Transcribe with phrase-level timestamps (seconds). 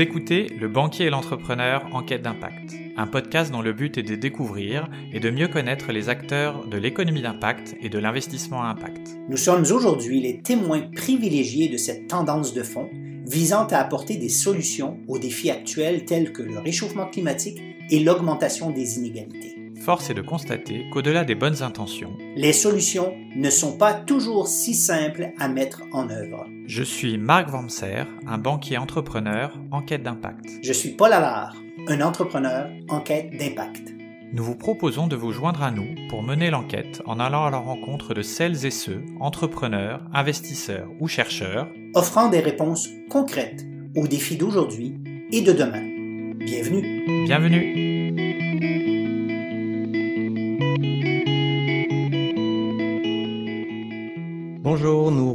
[0.00, 4.14] Écoutez Le banquier et l'entrepreneur en quête d'impact, un podcast dont le but est de
[4.14, 9.18] découvrir et de mieux connaître les acteurs de l'économie d'impact et de l'investissement à impact.
[9.28, 12.88] Nous sommes aujourd'hui les témoins privilégiés de cette tendance de fond
[13.26, 17.60] visant à apporter des solutions aux défis actuels tels que le réchauffement climatique
[17.90, 19.59] et l'augmentation des inégalités.
[19.80, 24.74] Force est de constater qu'au-delà des bonnes intentions, les solutions ne sont pas toujours si
[24.74, 26.46] simples à mettre en œuvre.
[26.66, 30.44] Je suis Marc Vamser, un banquier entrepreneur en quête d'impact.
[30.62, 31.56] Je suis Paul Allard,
[31.88, 33.94] un entrepreneur en quête d'impact.
[34.34, 37.58] Nous vous proposons de vous joindre à nous pour mener l'enquête en allant à la
[37.58, 43.64] rencontre de celles et ceux, entrepreneurs, investisseurs ou chercheurs, offrant des réponses concrètes
[43.96, 45.00] aux défis d'aujourd'hui
[45.32, 46.34] et de demain.
[46.36, 47.24] Bienvenue.
[47.24, 47.89] Bienvenue.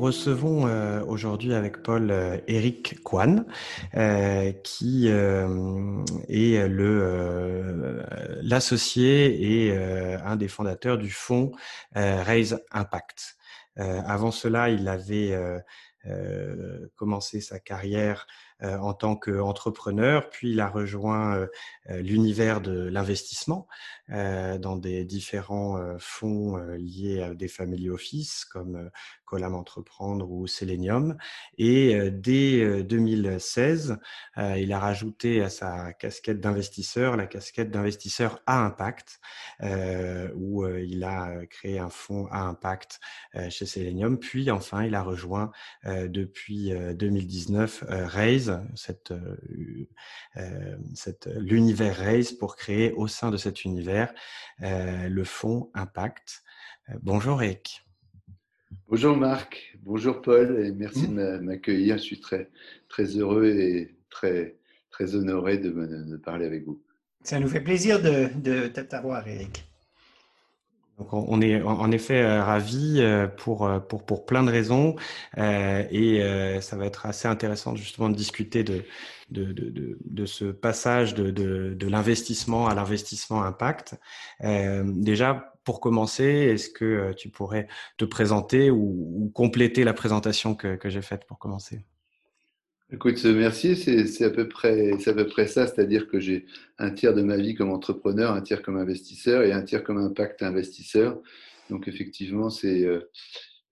[0.05, 3.43] Recevons euh, aujourd'hui avec Paul euh, Eric Kwan,
[3.95, 8.03] euh, qui est le
[8.43, 11.51] l'associé et un des fondateurs du fonds
[11.93, 13.37] Raise Impact.
[13.77, 15.35] avant cela, il avait
[16.95, 18.27] commencé sa carrière
[18.61, 21.47] en tant qu'entrepreneur, puis il a rejoint
[21.87, 23.67] l'univers de l'investissement
[24.09, 28.89] dans des différents fonds liés à des family office comme
[29.25, 31.17] Colam Entreprendre ou Selenium.
[31.57, 33.97] Et dès 2016,
[34.37, 39.19] il a rajouté à sa casquette d'investisseur la casquette d'investisseur à impact,
[40.35, 42.99] où il a créé un fonds à impact
[43.49, 44.19] chez Selenium.
[44.19, 45.51] Puis enfin, il a rejoint
[45.85, 49.13] depuis 2019 Raise, cette,
[50.93, 54.13] cette, l'univers Raise pour créer au sein de cet univers
[54.59, 56.43] le fonds Impact.
[57.01, 57.85] bonjour Eric.
[58.87, 61.97] Bonjour Marc, bonjour Paul et merci de m'accueillir.
[61.97, 62.49] Je suis très,
[62.87, 64.57] très heureux et très,
[64.89, 66.81] très honoré de, de parler avec vous.
[67.23, 69.65] Ça nous fait plaisir de, de t'avoir Eric.
[70.97, 74.95] On est en effet euh, ravis euh, pour, euh, pour, pour plein de raisons
[75.37, 76.21] et
[76.61, 78.83] ça va être assez intéressant justement de discuter de,
[79.29, 83.95] de, de, de ce passage de, de, l'investissement à l'investissement impact.
[84.41, 87.67] déjà, pour commencer, est-ce que tu pourrais
[87.97, 91.83] te présenter ou, compléter la présentation que, que j'ai faite pour commencer?
[92.91, 93.75] Écoute, merci.
[93.75, 96.45] C'est à, peu près, à peu près ça, c'est-à-dire que j'ai
[96.77, 99.97] un tiers de ma vie comme entrepreneur, un tiers comme investisseur et un tiers comme
[99.97, 101.19] impact investisseur.
[101.71, 103.09] Donc effectivement, c'est euh,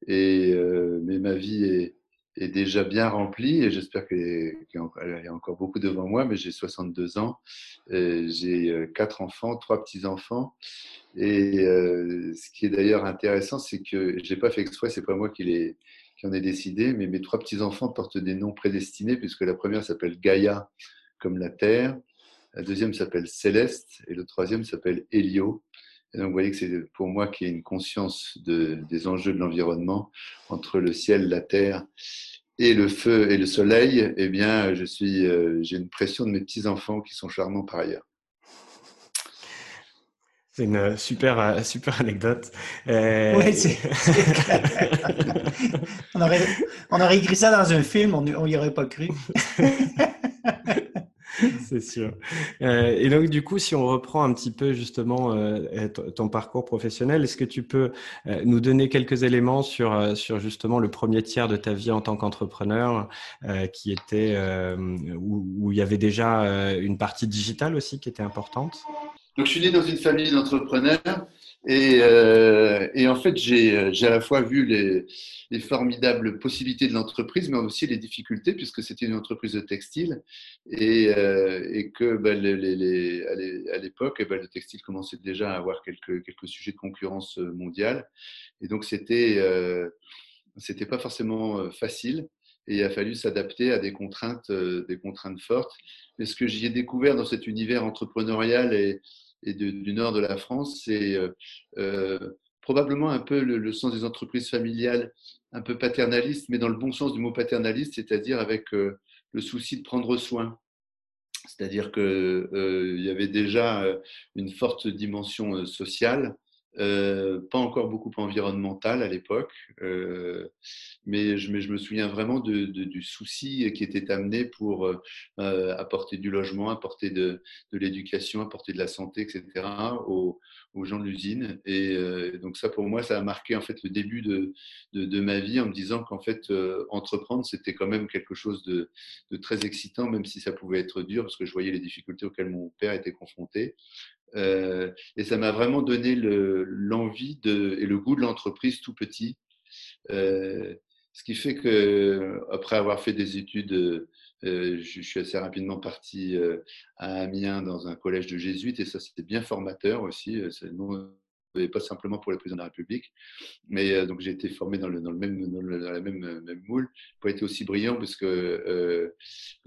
[0.07, 1.95] et euh, mais ma vie est,
[2.37, 6.25] est, déjà bien remplie et j'espère qu'il y a encore beaucoup devant moi.
[6.25, 7.37] Mais j'ai 62 ans,
[7.89, 10.55] j'ai euh, quatre enfants, trois petits enfants
[11.15, 15.29] et ce qui est d'ailleurs intéressant, c'est que j'ai pas fait exprès, c'est pas moi
[15.29, 15.77] qui l'ai
[16.23, 19.83] qui en ai décidé, mais mes trois petits-enfants portent des noms prédestinés, puisque la première
[19.83, 20.69] s'appelle Gaïa,
[21.19, 21.99] comme la Terre,
[22.53, 25.63] la deuxième s'appelle Céleste, et le troisième s'appelle Hélio.
[26.13, 29.33] Et donc, vous voyez que c'est pour moi qui ai une conscience de, des enjeux
[29.33, 30.11] de l'environnement
[30.47, 31.83] entre le ciel, la terre
[32.57, 34.13] et le feu et le soleil.
[34.15, 38.07] Eh bien, euh, j'ai une pression de mes petits enfants qui sont charmants par ailleurs.
[40.55, 42.51] C'est une super, euh, super anecdote.
[42.87, 43.33] Euh...
[43.35, 43.75] Oui, c'est
[46.13, 46.45] on, aurait,
[46.91, 49.09] on aurait écrit ça dans un film, on n'y aurait pas cru.
[51.59, 52.13] c'est sûr.
[52.61, 56.65] Euh, et donc, du coup, si on reprend un petit peu justement euh, ton parcours
[56.65, 57.91] professionnel, est-ce que tu peux
[58.27, 62.01] euh, nous donner quelques éléments sur, sur justement le premier tiers de ta vie en
[62.01, 63.09] tant qu'entrepreneur,
[63.73, 64.37] qui était
[65.17, 68.83] où, où, il y avait déjà une partie digitale aussi qui était importante?
[69.37, 71.27] Donc, je suis né dans une famille d'entrepreneurs
[71.65, 75.05] et, euh, et, en fait, j'ai à la fois vu les,
[75.49, 80.21] les formidables possibilités de l'entreprise, mais aussi les difficultés, puisque c'était une entreprise de textile
[80.69, 83.25] et, euh, et que bah, les, les,
[83.69, 88.09] à l'époque, bah, le textile commençait déjà à avoir quelques, quelques sujets de concurrence mondiale.
[88.61, 89.89] Et donc, c'était euh,
[90.57, 92.27] c'était pas forcément euh, facile
[92.67, 95.75] et il a fallu s'adapter à des contraintes, euh, des contraintes fortes.
[96.17, 99.01] Mais ce que j'y ai découvert dans cet univers entrepreneurial et,
[99.45, 101.29] du nord de la France, c'est euh,
[101.77, 102.17] euh,
[102.61, 105.11] probablement un peu le, sens des entreprises familiales,
[105.51, 108.97] un peu paternaliste, mais dans le bon sens du mot paternaliste, c'est-à-dire avec euh,
[109.33, 110.57] le souci de prendre soin.
[111.45, 113.85] C'est-à-dire qu'il y avait déjà
[114.35, 116.37] une forte dimension sociale
[116.79, 120.49] euh, pas encore beaucoup environnemental à l'époque, euh,
[121.05, 126.69] mais, je, me souviens vraiment du souci qui était amené pour euh, apporter du logement,
[126.69, 129.67] apporter de, l'éducation, apporter de la santé, etc.
[130.73, 131.59] aux gens de l'usine.
[131.65, 131.97] Et
[132.41, 134.53] donc ça, pour moi, ça a marqué en fait le début de,
[134.93, 136.51] de, ma vie en me disant qu'en fait,
[136.89, 138.89] entreprendre, c'était quand même quelque chose de,
[139.31, 142.25] de, très excitant, même si ça pouvait être dur, parce que je voyais les difficultés
[142.25, 143.75] auxquelles mon père était confronté.
[144.35, 149.37] et ça m'a vraiment donné l'envie de, et le goût de l'entreprise tout petit.
[151.13, 154.09] ce qui fait que après avoir fait des études euh,
[154.43, 156.57] je, suis assez rapidement parti euh,
[156.97, 160.41] à Amiens dans un collège de jésuites et ça c'était bien formateur aussi.
[160.41, 161.11] Euh, non,
[161.71, 163.13] pas simplement pour les présidents de la République,
[163.69, 166.89] mais donc j'ai été formé dans, le, dans, le même, dans, la même, même moule.
[167.21, 169.15] Pas été aussi brillant parce que euh,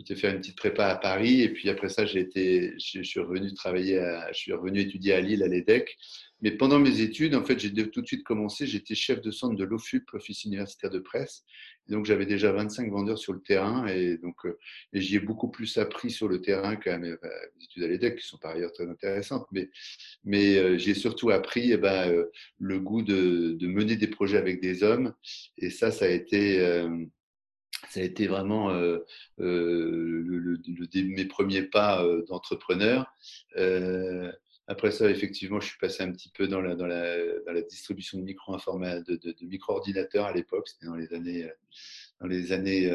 [0.04, 3.20] j'ai fait une petite prépa à Paris et puis après ça j'ai été, je, suis
[3.20, 4.00] revenu travailler,
[4.32, 5.96] je suis revenu étudier à Lille à l'EDEC.
[6.42, 8.66] Mais pendant mes études, en fait, j'ai tout de suite commencé.
[8.66, 11.44] J'étais chef de centre de l'OFUP, Office universitaire de presse,
[11.88, 14.58] donc j'avais déjà 25 vendeurs sur le terrain et donc euh,
[14.92, 17.14] j'y ai beaucoup plus appris sur le terrain qu'à mes,
[17.62, 19.46] études à l'EDEC qui sont par ailleurs très intéressantes.
[19.52, 19.70] Mais,
[20.24, 24.38] mais euh, j'ai surtout appris eh ben, euh, le goût de, de, mener des projets
[24.38, 25.14] avec des hommes
[25.58, 26.60] et ça, ça a été
[27.90, 28.98] ça a été vraiment euh,
[29.38, 30.58] le, le,
[30.94, 33.06] mes premiers pas d'entrepreneur.
[33.56, 34.32] Euh,
[34.68, 39.14] après ça, effectivement, je suis passé un petit peu dans la, distribution de micro-ordinateurs de,
[39.14, 40.68] de, de micro à l'époque.
[40.68, 41.52] C'était dans les années, euh,
[42.20, 42.90] dans les années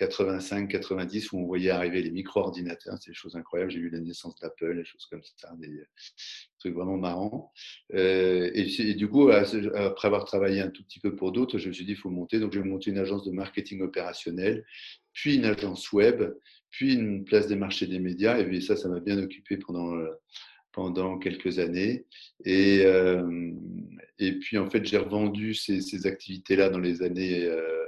[0.00, 2.98] 85-90 euh, où on voyait arriver les micro-ordinateurs.
[3.00, 3.70] C'est des choses incroyables.
[3.70, 5.80] J'ai vu la naissance d'Apple, des choses comme ça, des
[6.58, 7.52] trucs vraiment marrants.
[7.94, 11.68] Euh, et, et, du coup, après avoir travaillé un tout petit peu pour d'autres, je
[11.68, 12.40] me suis dit, il faut monter.
[12.40, 14.66] Donc, j'ai monté une agence de marketing opérationnel,
[15.12, 16.34] puis une agence web,
[16.70, 18.40] puis une place des marchés des médias.
[18.40, 19.94] Et ça, ça m'a bien occupé pendant
[20.76, 22.04] pendant quelques années.
[22.44, 23.50] Et, euh,
[24.18, 27.86] et puis, en fait, j'ai revendu ces, ces activités-là dans les années, euh,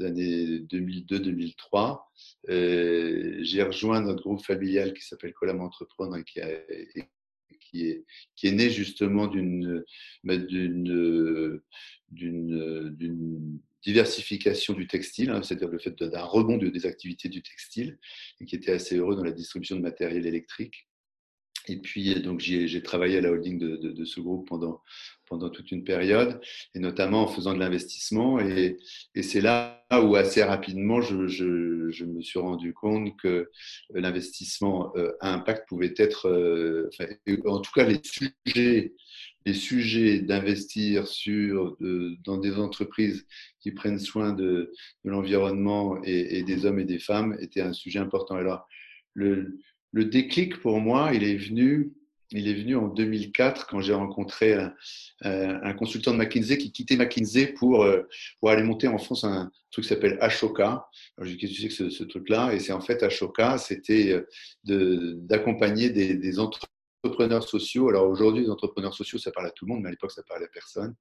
[0.00, 2.00] années 2002-2003.
[2.48, 6.40] J'ai rejoint notre groupe familial qui s'appelle Colam Entreprendre et qui,
[7.60, 9.84] qui, est, qui est né justement d'une
[10.24, 10.34] bah,
[13.84, 18.00] diversification du textile, hein, c'est-à-dire le fait d'un rebond de, des activités du textile,
[18.40, 20.85] et qui était assez heureux dans la distribution de matériel électrique.
[21.68, 24.82] Et puis, donc, j'ai travaillé à la holding de, ce groupe pendant,
[25.26, 26.40] pendant toute une période,
[26.74, 28.38] et notamment en faisant de l'investissement.
[28.38, 28.76] Et,
[29.14, 33.50] et c'est là où, assez rapidement, je, je, me suis rendu compte que
[33.92, 37.06] l'investissement euh, à impact pouvait être, euh, enfin,
[37.46, 38.94] en tout cas, les sujets,
[39.44, 41.76] les sujets d'investir sur,
[42.24, 43.26] dans des entreprises
[43.60, 44.72] qui prennent soin de,
[45.04, 48.36] de l'environnement et, des hommes et des femmes étaient un sujet important.
[48.36, 48.68] Alors,
[49.14, 49.58] le,
[49.92, 51.92] le déclic pour moi, il est venu,
[52.30, 54.56] il est venu en 2004 quand j'ai rencontré
[55.22, 58.02] un, consultant de McKinsey qui quittait McKinsey pour, euh,
[58.40, 60.86] pour aller monter en France un truc qui s'appelle Ashoka.
[61.18, 62.52] Alors, qu'est-ce que que ce, truc-là?
[62.52, 64.26] Et c'est en fait Ashoka, c'était
[64.64, 66.38] euh, d'accompagner des, des
[67.06, 67.88] entrepreneurs sociaux.
[67.88, 70.22] Alors aujourd'hui, les entrepreneurs sociaux, ça parle à tout le monde, mais à l'époque, ça
[70.22, 70.94] parlait à personne.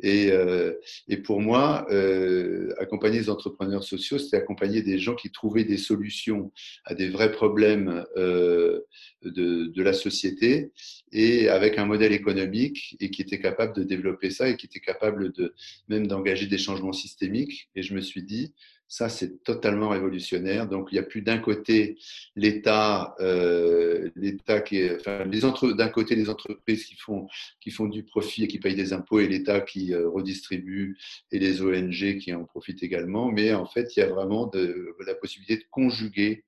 [0.00, 0.72] Et, euh,
[1.08, 5.76] et pour moi, euh, accompagner les entrepreneurs sociaux, c'était accompagner des gens qui trouvaient des
[5.76, 6.52] solutions
[6.84, 8.80] à des vrais problèmes euh,
[9.22, 10.72] de, de, la société
[11.12, 14.80] et avec un modèle économique et qui étaient capables de développer ça et qui étaient
[14.80, 15.54] capables de
[15.88, 17.68] même d'engager des changements systémiques.
[17.76, 18.52] Et je me suis dit,
[18.88, 20.68] ça, c'est totalement révolutionnaire.
[20.68, 21.98] Donc, il n'y a plus d'un côté
[22.36, 27.26] l'État, euh, l'État qui est, enfin, les entre, d'un côté les entreprises qui font,
[27.60, 30.96] qui font du profit et qui payent des impôts et l'État qui euh, redistribue
[31.32, 33.32] et les ONG qui en profitent également.
[33.32, 34.50] Mais en fait, il y a vraiment
[35.06, 36.44] la possibilité de conjuguer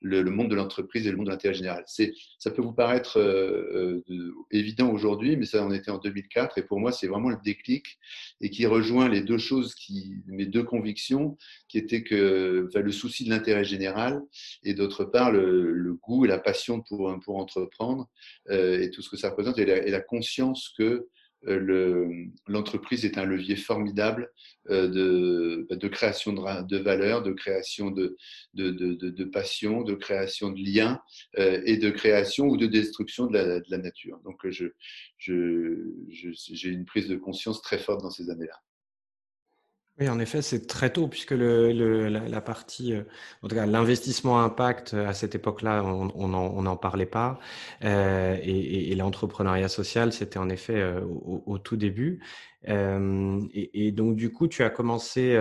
[0.00, 1.84] le, monde de l'entreprise et le monde de l'intérêt général.
[2.38, 6.58] Ça peut vous paraître euh, euh, évident aujourd'hui, mais ça en était en 2004.
[6.58, 7.98] Et pour moi, c'est vraiment le déclic
[8.40, 11.36] et qui rejoint les deux choses, qui, mes deux convictions,
[11.68, 14.22] qui étaient que enfin, le souci de l'intérêt général
[14.62, 18.08] et d'autre part le, goût et la passion pour, pour entreprendre
[18.50, 21.08] euh, et tout ce que ça représente et la conscience que
[21.46, 24.32] euh, l'entreprise est un levier formidable
[24.70, 28.16] euh, de, bah, de création de, valeur, de création de,
[29.32, 31.00] passion, de création de liens
[31.38, 34.18] euh, et de création ou de destruction de la, nature.
[34.24, 34.72] Donc, j'ai
[36.68, 38.60] une prise de conscience très forte dans ces années-là.
[40.00, 43.02] Oui, en effet, c'est très tôt puisque le, le, la, partie, euh,
[43.42, 47.40] en tout cas, l'investissement impact euh, à cette époque-là, on n'en parlait pas,
[47.82, 50.82] euh, et, l'entrepreneuriat social, c'était en effet
[51.46, 52.20] au, tout début.
[52.66, 55.36] Et, et, donc, du coup, tu as commencé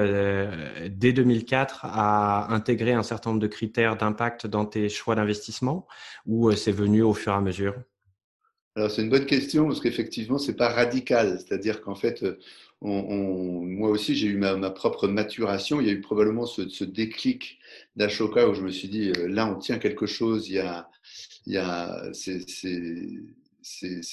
[0.90, 5.88] dès 2004 à intégrer un certain nombre de critères d'impact dans tes choix d'investissement,
[6.26, 7.76] ou c'est venu au fur et à mesure?
[8.76, 12.24] Alors, c'est une bonne question parce qu'effectivement, c'est pas radical, c'est-à-dire qu'en fait
[12.82, 15.82] on, moi aussi, j'ai eu ma, propre maturation.
[15.82, 17.60] Il y a eu probablement ce, déclic
[17.96, 20.48] d'Ashoka où je me suis dit, euh, là, on tient quelque chose.
[20.50, 20.90] Il y a,
[21.46, 22.46] il y a, c'est,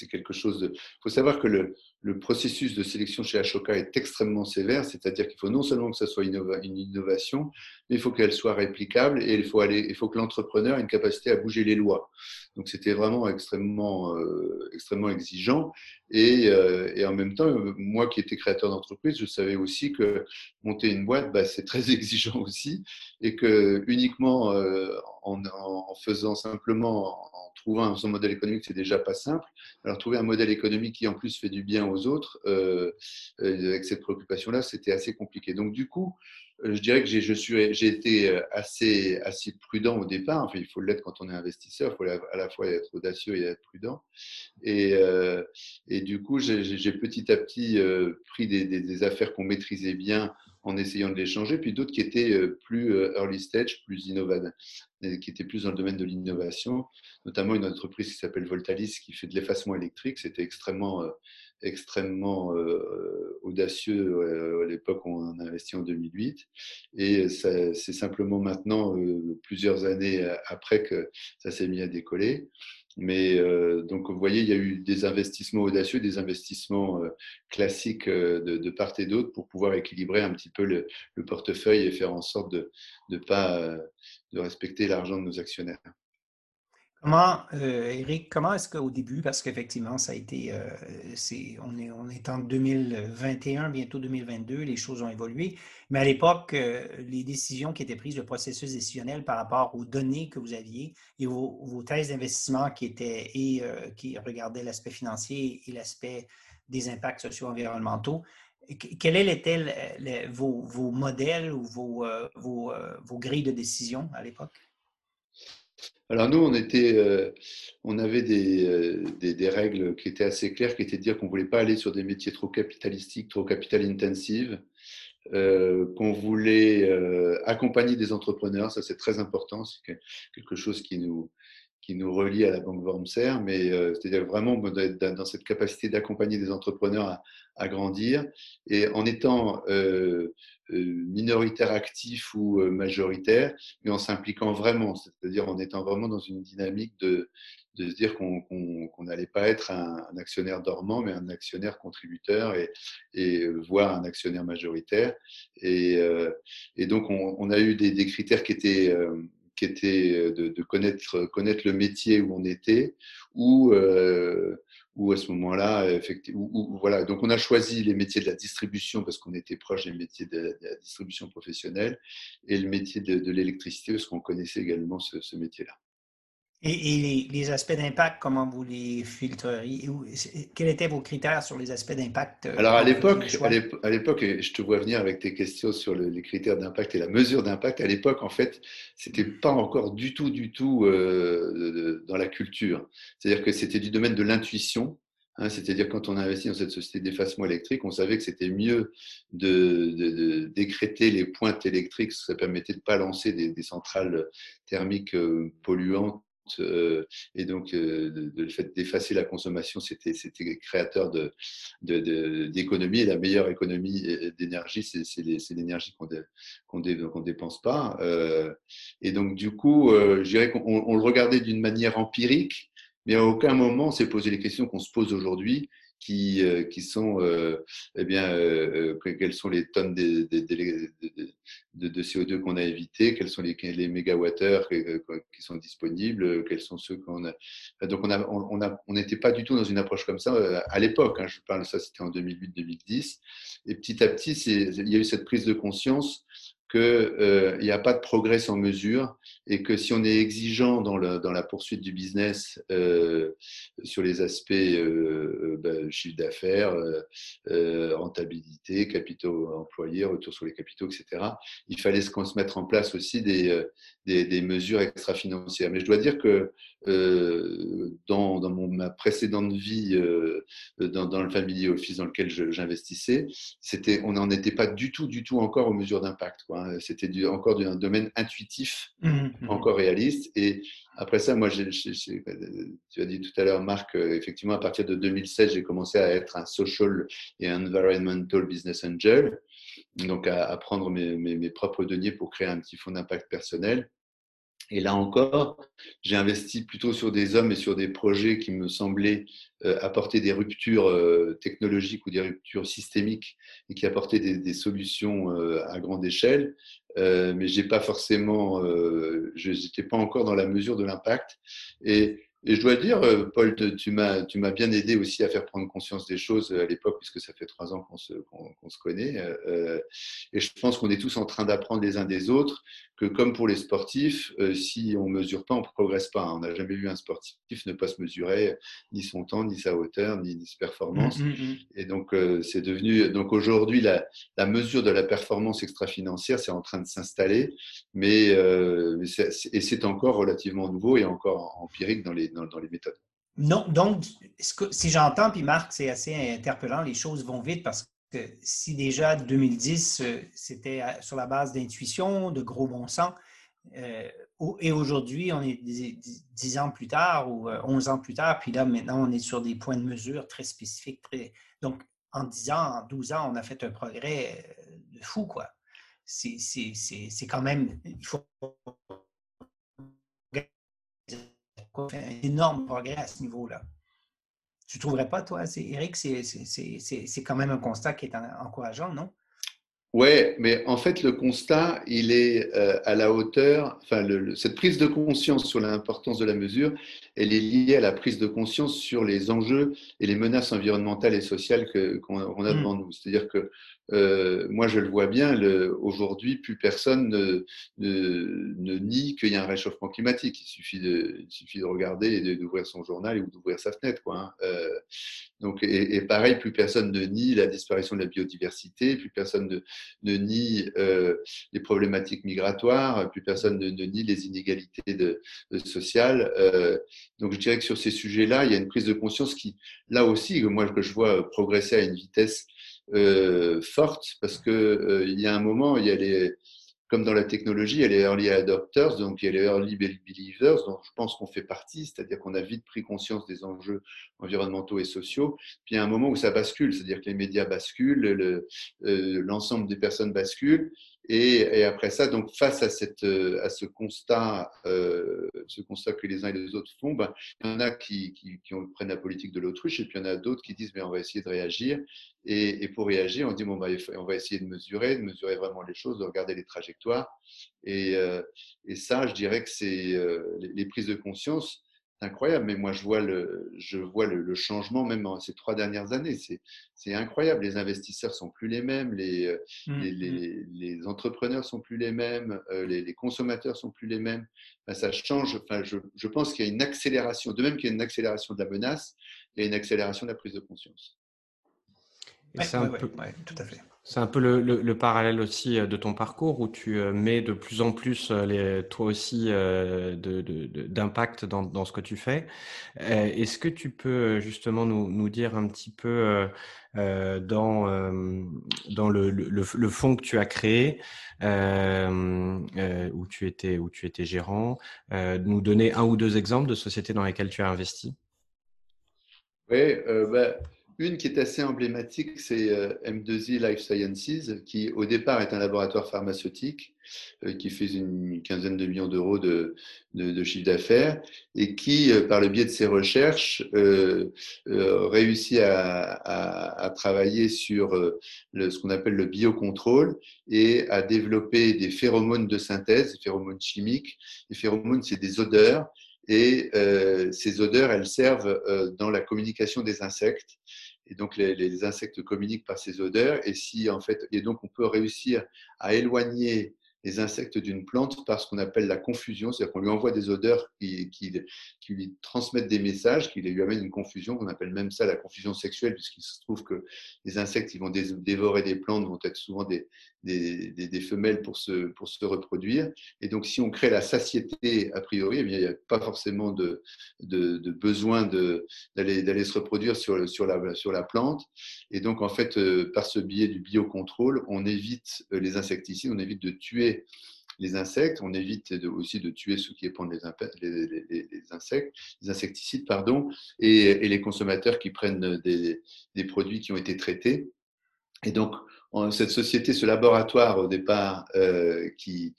[0.09, 0.71] quelque chose.
[0.73, 5.29] Il faut savoir que le, le, processus de sélection chez Ashoka est extrêmement sévère, c'est-à-dire
[5.29, 7.51] qu'il faut non seulement que ça soit une innovation,
[7.89, 10.81] mais il faut qu'elle soit réplicable et il faut, aller, il faut que l'entrepreneur ait
[10.81, 12.11] une capacité à bouger les lois.
[12.57, 15.73] Donc c'était vraiment extrêmement, euh, extrêmement exigeant.
[16.11, 20.25] Et, euh, et, en même temps, moi qui étais créateur d'entreprise, je savais aussi que
[20.63, 22.85] monter une boîte, bah, c'est très exigeant aussi,
[23.21, 27.31] et que uniquement euh, en, en, faisant simplement
[27.65, 29.47] trouver son modèle économique, c'est déjà pas simple.
[29.85, 32.93] Alors, trouver un modèle économique qui, en plus, fait du bien aux autres, euh,
[33.41, 35.55] euh, avec cette préoccupation-là, c'était assez compliqué.
[35.55, 36.15] Donc, du coup,
[36.65, 40.45] je dirais que j'ai été assez, assez prudent au départ.
[40.45, 41.93] Enfin, il faut l'être quand on est investisseur.
[41.93, 44.03] Il faut à la fois être audacieux et être prudent.
[44.63, 44.95] Et,
[45.89, 47.79] et du coup, j'ai petit à petit
[48.27, 52.01] pris des, des affaires qu'on maîtrisait bien en essayant de les changer, puis d'autres qui
[52.01, 54.51] étaient euh, plus euh, early stage, plus innovants,
[55.21, 56.87] qui étaient plus dans le domaine de l'innovation,
[57.27, 60.19] notamment une entreprise qui s'appelle Voltalis qui fait de l'effacement électrique.
[60.19, 61.05] C'était extrêmement,
[61.65, 62.55] euh, extrêmement
[63.43, 66.47] audacieux à l'époque où on a investi en 2008.
[66.97, 68.97] Et c'est simplement maintenant,
[69.43, 72.49] plusieurs années après, que ça s'est mis à décoller.
[72.97, 77.09] Mais euh, donc, vous voyez, il y a eu des investissements audacieux, des investissements euh,
[77.51, 81.25] classiques euh, de, de, part et d'autre pour pouvoir équilibrer un petit peu le, le
[81.25, 82.71] portefeuille et faire en sorte de
[83.11, 83.77] ne pas
[84.33, 85.79] de respecter l'argent de nos actionnaires.
[87.05, 90.71] Comment, euh, Eric, comment est-ce qu'au début, parce qu'effectivement, ça a été, euh,
[91.63, 95.59] on, est, en 2021, bientôt 2022, les choses ont évolué,
[95.91, 99.85] mais à l'époque, euh, les décisions qui étaient prises, le processus décisionnel par rapport aux
[99.85, 103.63] données que vous aviez et vos, thèses d'investissement qui étaient et
[103.99, 106.27] qui regardaient l'aspect financier et l'aspect
[106.71, 108.23] des impacts socio-environnementaux,
[108.99, 114.64] quels étaient vos, vos, modèles ou vos grilles de décision à l'époque?
[116.11, 117.31] Alors nous, on, était, euh,
[117.83, 121.27] on avait euh, des, des, règles qui étaient assez claires, qui étaient de dire qu'on
[121.27, 124.61] ne voulait pas aller sur des métiers trop capitalistiques, trop capital intensives,
[125.33, 126.91] euh, qu'on voulait
[127.47, 129.99] accompagner des entrepreneurs, ça c'est très important, c'est
[130.35, 131.31] quelque chose qui nous,
[131.85, 136.51] qui nous relie à la Banque Wormser, mais c'est-à-dire vraiment dans cette capacité d'accompagner des
[136.51, 137.23] entrepreneurs à,
[137.57, 138.25] à, grandir
[138.67, 139.63] et en étant
[140.71, 146.19] euh, minoritaire actif ou euh, majoritaire, mais en s'impliquant vraiment, c'est-à-dire en étant vraiment dans
[146.19, 147.29] une dynamique de,
[147.77, 152.71] de se dire qu'on n'allait pas être un, actionnaire dormant, mais un actionnaire contributeur et,
[153.13, 155.15] et voire un actionnaire majoritaire.
[155.59, 156.31] Et, euh,
[156.77, 158.97] et donc, on, on, a eu des, des critères qui étaient,
[159.57, 162.95] qui étaient de, de, connaître, connaître le métier où on était,
[163.35, 164.57] ou euh,
[164.97, 166.49] ou à ce moment-là, effectivement,
[166.81, 167.05] voilà.
[167.05, 170.27] Donc, on a choisi les métiers de la distribution parce qu'on était proche des métiers
[170.27, 171.99] de, la distribution professionnelle
[172.47, 175.75] et le métier de, l'électricité parce qu'on connaissait également ce métier-là.
[176.67, 179.87] Et, les, aspects d'impact, comment vous les filtreriez
[180.55, 183.27] Quels étaient vos critères sur les aspects d'impact euh, Alors à l'époque,
[183.83, 187.09] à l'époque, je te vois venir avec tes questions sur les critères d'impact et la
[187.09, 187.83] mesure d'impact.
[187.83, 188.63] À l'époque, en fait,
[188.97, 192.89] c'était pas encore du tout, du tout euh, dans la culture.
[193.19, 194.99] C'est-à-dire que c'était du domaine de l'intuition.
[195.37, 198.49] Hein, c'est-à-dire quand on a investi dans cette société d'effacement électrique, on savait que c'était
[198.49, 198.93] mieux
[199.33, 204.29] de, décréter les pointes électriques, ça permettait de pas lancer des, des centrales
[204.67, 206.24] thermiques euh, polluantes
[206.61, 210.13] euh, et donc, euh, le fait d'effacer la consommation, c'était
[210.59, 211.11] créateur
[211.83, 212.99] d'économie.
[212.99, 214.07] De, et la meilleure économie
[214.39, 217.97] d'énergie, c'est l'énergie qu'on ne dépense pas.
[218.01, 218.53] Euh,
[219.01, 222.71] et donc, du coup, je dirais qu'on le regardait d'une manière empirique,
[223.07, 225.69] mais à aucun moment on s'est posé les questions qu'on se pose aujourd'hui
[226.05, 232.03] qui, euh, qui sont, euh, eh bien, euh, quelles sont les tonnes de, de, de,
[232.03, 236.99] CO2 qu'on a évitées, quels sont les, les mégawattheures qui sont disponibles, quels sont ceux
[236.99, 237.33] qu'on a.
[237.87, 241.21] Donc, on n'était on, on pas du tout dans une approche comme ça à l'époque.
[241.21, 243.21] Hein, je parle, ça c'était en 2008-2010.
[243.67, 246.27] Et petit à petit, il y a eu cette prise de conscience
[246.71, 250.99] qu'il n'y a pas de progrès sans mesure et que si on est exigeant dans,
[250.99, 253.33] dans la poursuite du business euh,
[253.83, 256.75] sur les aspects euh, ben, chiffre d'affaires,
[257.47, 261.23] rentabilité, capitaux employés, retour sur les capitaux, etc.,
[261.69, 263.65] il fallait se, se mettre en place aussi des,
[264.07, 265.71] des, des mesures extra-financières.
[265.71, 266.53] Mais je dois dire que
[266.87, 269.99] dans, dans mon, ma précédente vie
[270.79, 273.27] dans, dans, le family office dans lequel j'investissais,
[274.03, 276.45] on n'en était pas du tout, du tout encore aux mesures d'impact.
[276.51, 276.79] Hein.
[276.81, 279.51] C'était encore un domaine intuitif, mmh, mmh.
[279.51, 280.31] encore réaliste.
[280.37, 280.63] Et
[280.97, 284.95] après ça, moi, tu as dit tout à l'heure, Marc, euh, effectivement, à partir de
[284.95, 287.07] 2016, j'ai commencé à être un social
[287.41, 289.39] et environmental business angel,
[289.97, 293.89] donc à, prendre mes, mes, mes propres deniers pour créer un petit fonds d'impact personnel.
[294.71, 295.59] Et là encore,
[296.03, 299.27] j'ai investi plutôt sur des hommes et sur des projets qui me semblaient
[299.65, 303.37] euh, apporter des ruptures euh, technologiques ou des ruptures systémiques
[303.69, 306.57] et qui apportaient des, solutions euh, à grande échelle.
[306.97, 308.63] mais j'ai pas forcément,
[309.35, 311.39] je n'étais pas encore dans la mesure de l'impact.
[311.85, 315.29] Et et je dois dire, euh, Paul, tu m'as, tu m'as bien aidé aussi à
[315.29, 318.69] faire prendre conscience des choses à l'époque, puisque ça fait trois ans qu'on se, qu'on,
[318.69, 319.19] se connaît.
[319.19, 319.81] Euh,
[320.35, 322.63] et je pense qu'on est tous en train d'apprendre les uns des autres
[322.97, 326.31] que, comme pour les sportifs, euh, si on ne mesure pas, on ne progresse pas.
[326.33, 327.37] On n'a jamais vu un sportif
[327.67, 328.57] ne pas se mesurer
[328.91, 331.21] ni son temps, ni sa hauteur, ni, ni ses performances.
[331.21, 331.57] Mmh, mmh, mmh.
[331.77, 333.09] Et donc, c'est devenu.
[333.11, 337.55] Donc aujourd'hui, la, la, mesure de la performance extra-financière, c'est en train de s'installer,
[337.95, 342.99] mais, et c'est encore relativement nouveau et encore empirique dans les dans, les méthodes.
[343.37, 344.05] Non, donc,
[344.39, 349.17] si j'entends, puis Marc, c'est assez interpellant, les choses vont vite parce que si déjà
[349.17, 353.13] 2010, euh, c'était sur la base d'intuition, de gros bon sens,
[353.77, 354.09] euh,
[354.61, 358.53] et aujourd'hui, on est 10 ans plus tard ou 11 euh, ans plus tard, puis
[358.53, 361.01] là, maintenant, on est sur des points de mesure très spécifiques.
[361.63, 364.57] Donc, en 10 ans, en 12 ans, on a fait un progrès
[364.93, 365.49] de fou, quoi.
[366.05, 367.81] C'est quand même,
[371.89, 373.63] fait un énorme progrès à ce niveau-là.
[374.67, 379.11] Tu ne trouverais pas, toi, Eric, c'est quand même un constat qui est encourageant, non?
[379.95, 380.09] Oui,
[380.41, 384.05] mais en fait, le constat, il est euh, à la hauteur, enfin,
[384.35, 386.73] cette prise de conscience sur l'importance de la mesure,
[387.17, 391.15] elle est liée à la prise de conscience sur les enjeux et les menaces environnementales
[391.15, 391.67] et sociales
[392.03, 392.59] qu'on a mmh.
[392.59, 392.93] devant nous.
[392.93, 393.51] C'est-à-dire que
[393.93, 395.39] euh, moi, je le vois bien,
[395.81, 397.45] aujourd'hui, plus personne ne,
[397.79, 400.41] ne, nie qu'il y a un réchauffement climatique.
[400.41, 404.03] Il suffit de, il suffit de regarder et d'ouvrir son journal ou d'ouvrir sa fenêtre.
[404.03, 404.33] Quoi, hein.
[404.43, 404.81] euh,
[405.41, 409.61] donc, et, pareil, plus personne ne nie la disparition de la biodiversité, plus personne ne,
[410.03, 411.17] ne nie euh,
[411.53, 415.21] les problématiques migratoires, plus personne ne, nie les inégalités de,
[415.65, 416.33] sociales.
[417.21, 419.35] Euh, donc, je dirais que sur ces sujets-là, il y a une prise de conscience
[419.35, 419.57] qui,
[419.89, 422.47] là aussi, moi, que je vois progresser à une vitesse
[422.95, 426.35] euh, forte parce que euh, il y a un moment, il y a les,
[426.89, 429.45] comme dans la technologie, il y a les early adopters, donc il y a les
[429.45, 433.43] early believers, dont je pense qu'on fait partie, c'est-à-dire qu'on a vite pris conscience des
[433.43, 433.83] enjeux
[434.19, 435.37] environnementaux et sociaux.
[435.65, 438.05] Puis il y a un moment où ça bascule, c'est-à-dire que les médias basculent,
[438.85, 440.73] euh, l'ensemble des personnes basculent.
[441.09, 446.25] Et, après ça, donc face à, cette, à ce constat, euh, ce constat que les
[446.25, 447.13] uns et les autres font, ben,
[447.43, 450.03] il y en a qui, qui, qui prennent la politique de l'autruche, et puis il
[450.03, 451.79] y en a d'autres qui disent mais on va essayer de réagir.
[452.25, 455.37] Et, et pour réagir, on dit bon, ben, on va essayer de mesurer, de mesurer
[455.37, 457.09] vraiment les choses, de regarder les trajectoires.
[457.65, 458.23] Et, euh,
[458.67, 461.64] et ça, je dirais que c'est euh, les, prises de conscience
[462.05, 462.45] incroyable.
[462.45, 466.19] Mais moi, je vois le, je vois le, changement même en ces trois dernières années.
[466.75, 467.45] C'est incroyable.
[467.45, 470.47] Les investisseurs sont plus les mêmes, les, euh, mmh, les, mmh.
[470.53, 474.27] les, entrepreneurs sont plus les mêmes, euh, les, consommateurs sont plus les mêmes.
[474.73, 475.37] ça change.
[475.43, 477.33] Enfin, je, je pense qu'il y a une accélération.
[477.33, 478.97] De même qu'il y a une accélération de la menace,
[479.37, 480.99] il y a une accélération de la prise de conscience.
[482.41, 482.79] C'est un peu...
[482.79, 483.61] tout à fait.
[483.87, 487.35] C'est un peu le, parallèle aussi euh, de ton parcours où tu euh, mets de
[487.35, 492.27] plus en plus, euh, les, toi aussi, d'impact dans, ce que tu fais.
[492.79, 496.29] Est-ce que tu peux justement nous, dire un petit peu
[496.75, 497.67] dans,
[498.71, 500.81] dans le, le, fonds que tu as créé,
[501.21, 504.57] où, tu étais, où tu étais gérant,
[504.91, 507.95] nous donner un ou deux exemples de sociétés dans lesquelles tu as investi?
[509.51, 509.75] Oui,
[510.11, 510.35] ben,
[510.79, 515.39] une qui est assez emblématique, c'est euh, M2I Life Sciences, qui au départ est un
[515.39, 516.75] laboratoire pharmaceutique
[517.25, 519.55] euh, qui fait une quinzaine de millions d'euros de,
[519.95, 521.01] de, chiffre d'affaires
[521.35, 527.71] et qui, euh, par le biais de ses recherches, réussit à, travailler sur
[528.35, 529.97] ce qu'on appelle le biocontrôle
[530.29, 533.97] et à développer des phéromones de synthèse, des phéromones chimiques.
[534.31, 535.67] Les phéromones, c'est des odeurs
[536.09, 536.51] et
[537.13, 538.43] ces odeurs, elles servent
[538.79, 540.39] dans la communication des insectes.
[540.87, 543.27] Et donc, les, insectes communiquent par ces odeurs.
[543.27, 545.25] Et si, en fait, et donc, on peut réussir
[545.59, 549.71] à éloigner les insectes d'une plante par ce qu'on appelle la confusion, c'est-à-dire qu'on lui
[549.71, 550.91] envoie des odeurs qui,
[551.69, 555.33] lui transmettent des messages, qui lui amènent une confusion, on appelle même ça la confusion
[555.33, 556.65] sexuelle, puisqu'il se trouve que
[557.07, 559.67] les insectes qui vont dévorer des plantes vont être souvent des,
[560.05, 562.71] des, des, femelles pour se, pour se reproduire.
[563.01, 565.81] Et donc, si on crée la satiété, a priori, eh bien, il n'y a pas
[565.81, 566.63] forcément de,
[567.01, 568.09] de, de besoin
[568.77, 571.25] d'aller se reproduire sur, sur, la, sur la plante.
[571.71, 575.91] Et donc, en fait, euh, par ce biais du biocontrôle, on évite euh, les insecticides,
[575.93, 576.85] on évite de tuer
[577.39, 583.11] les insectes, on évite aussi de tuer ceux qui épandent les, insectes, les insecticides, pardon,
[583.39, 587.31] et, les consommateurs qui prennent des, produits qui ont été traités.
[588.05, 588.35] Et donc,
[588.91, 592.15] cette société, ce laboratoire au départ, euh, qui,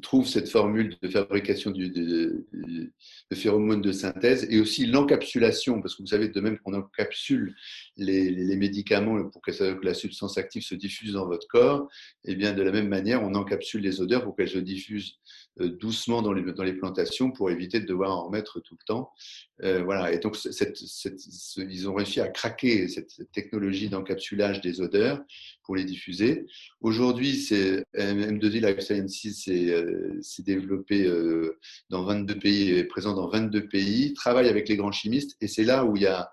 [0.00, 2.46] trouve cette formule de fabrication de,
[3.34, 7.54] phéromones de synthèse et aussi l'encapsulation, parce que vous savez, de même qu'on encapsule
[7.96, 9.50] les, médicaments pour que,
[9.84, 11.88] la substance active se diffuse dans votre corps,
[12.24, 15.18] et eh bien de la même manière, on encapsule les odeurs pour qu'elles se diffusent
[15.60, 18.84] euh, doucement dans les, dans les plantations pour éviter de devoir en remettre tout le
[18.84, 19.10] temps.
[19.62, 20.12] Euh, voilà.
[20.12, 20.36] Et donc,
[21.56, 25.22] ils ont réussi à craquer cette technologie d'encapsulage des odeurs
[25.62, 26.46] pour les diffuser.
[26.80, 27.32] Aujourd'hui,
[27.94, 31.58] M2I Life Sciences s'est euh, développé euh,
[31.90, 35.64] dans 22 pays, est présent dans 22 pays, travaille avec les grands chimistes, et c'est
[35.64, 36.30] là où il y a,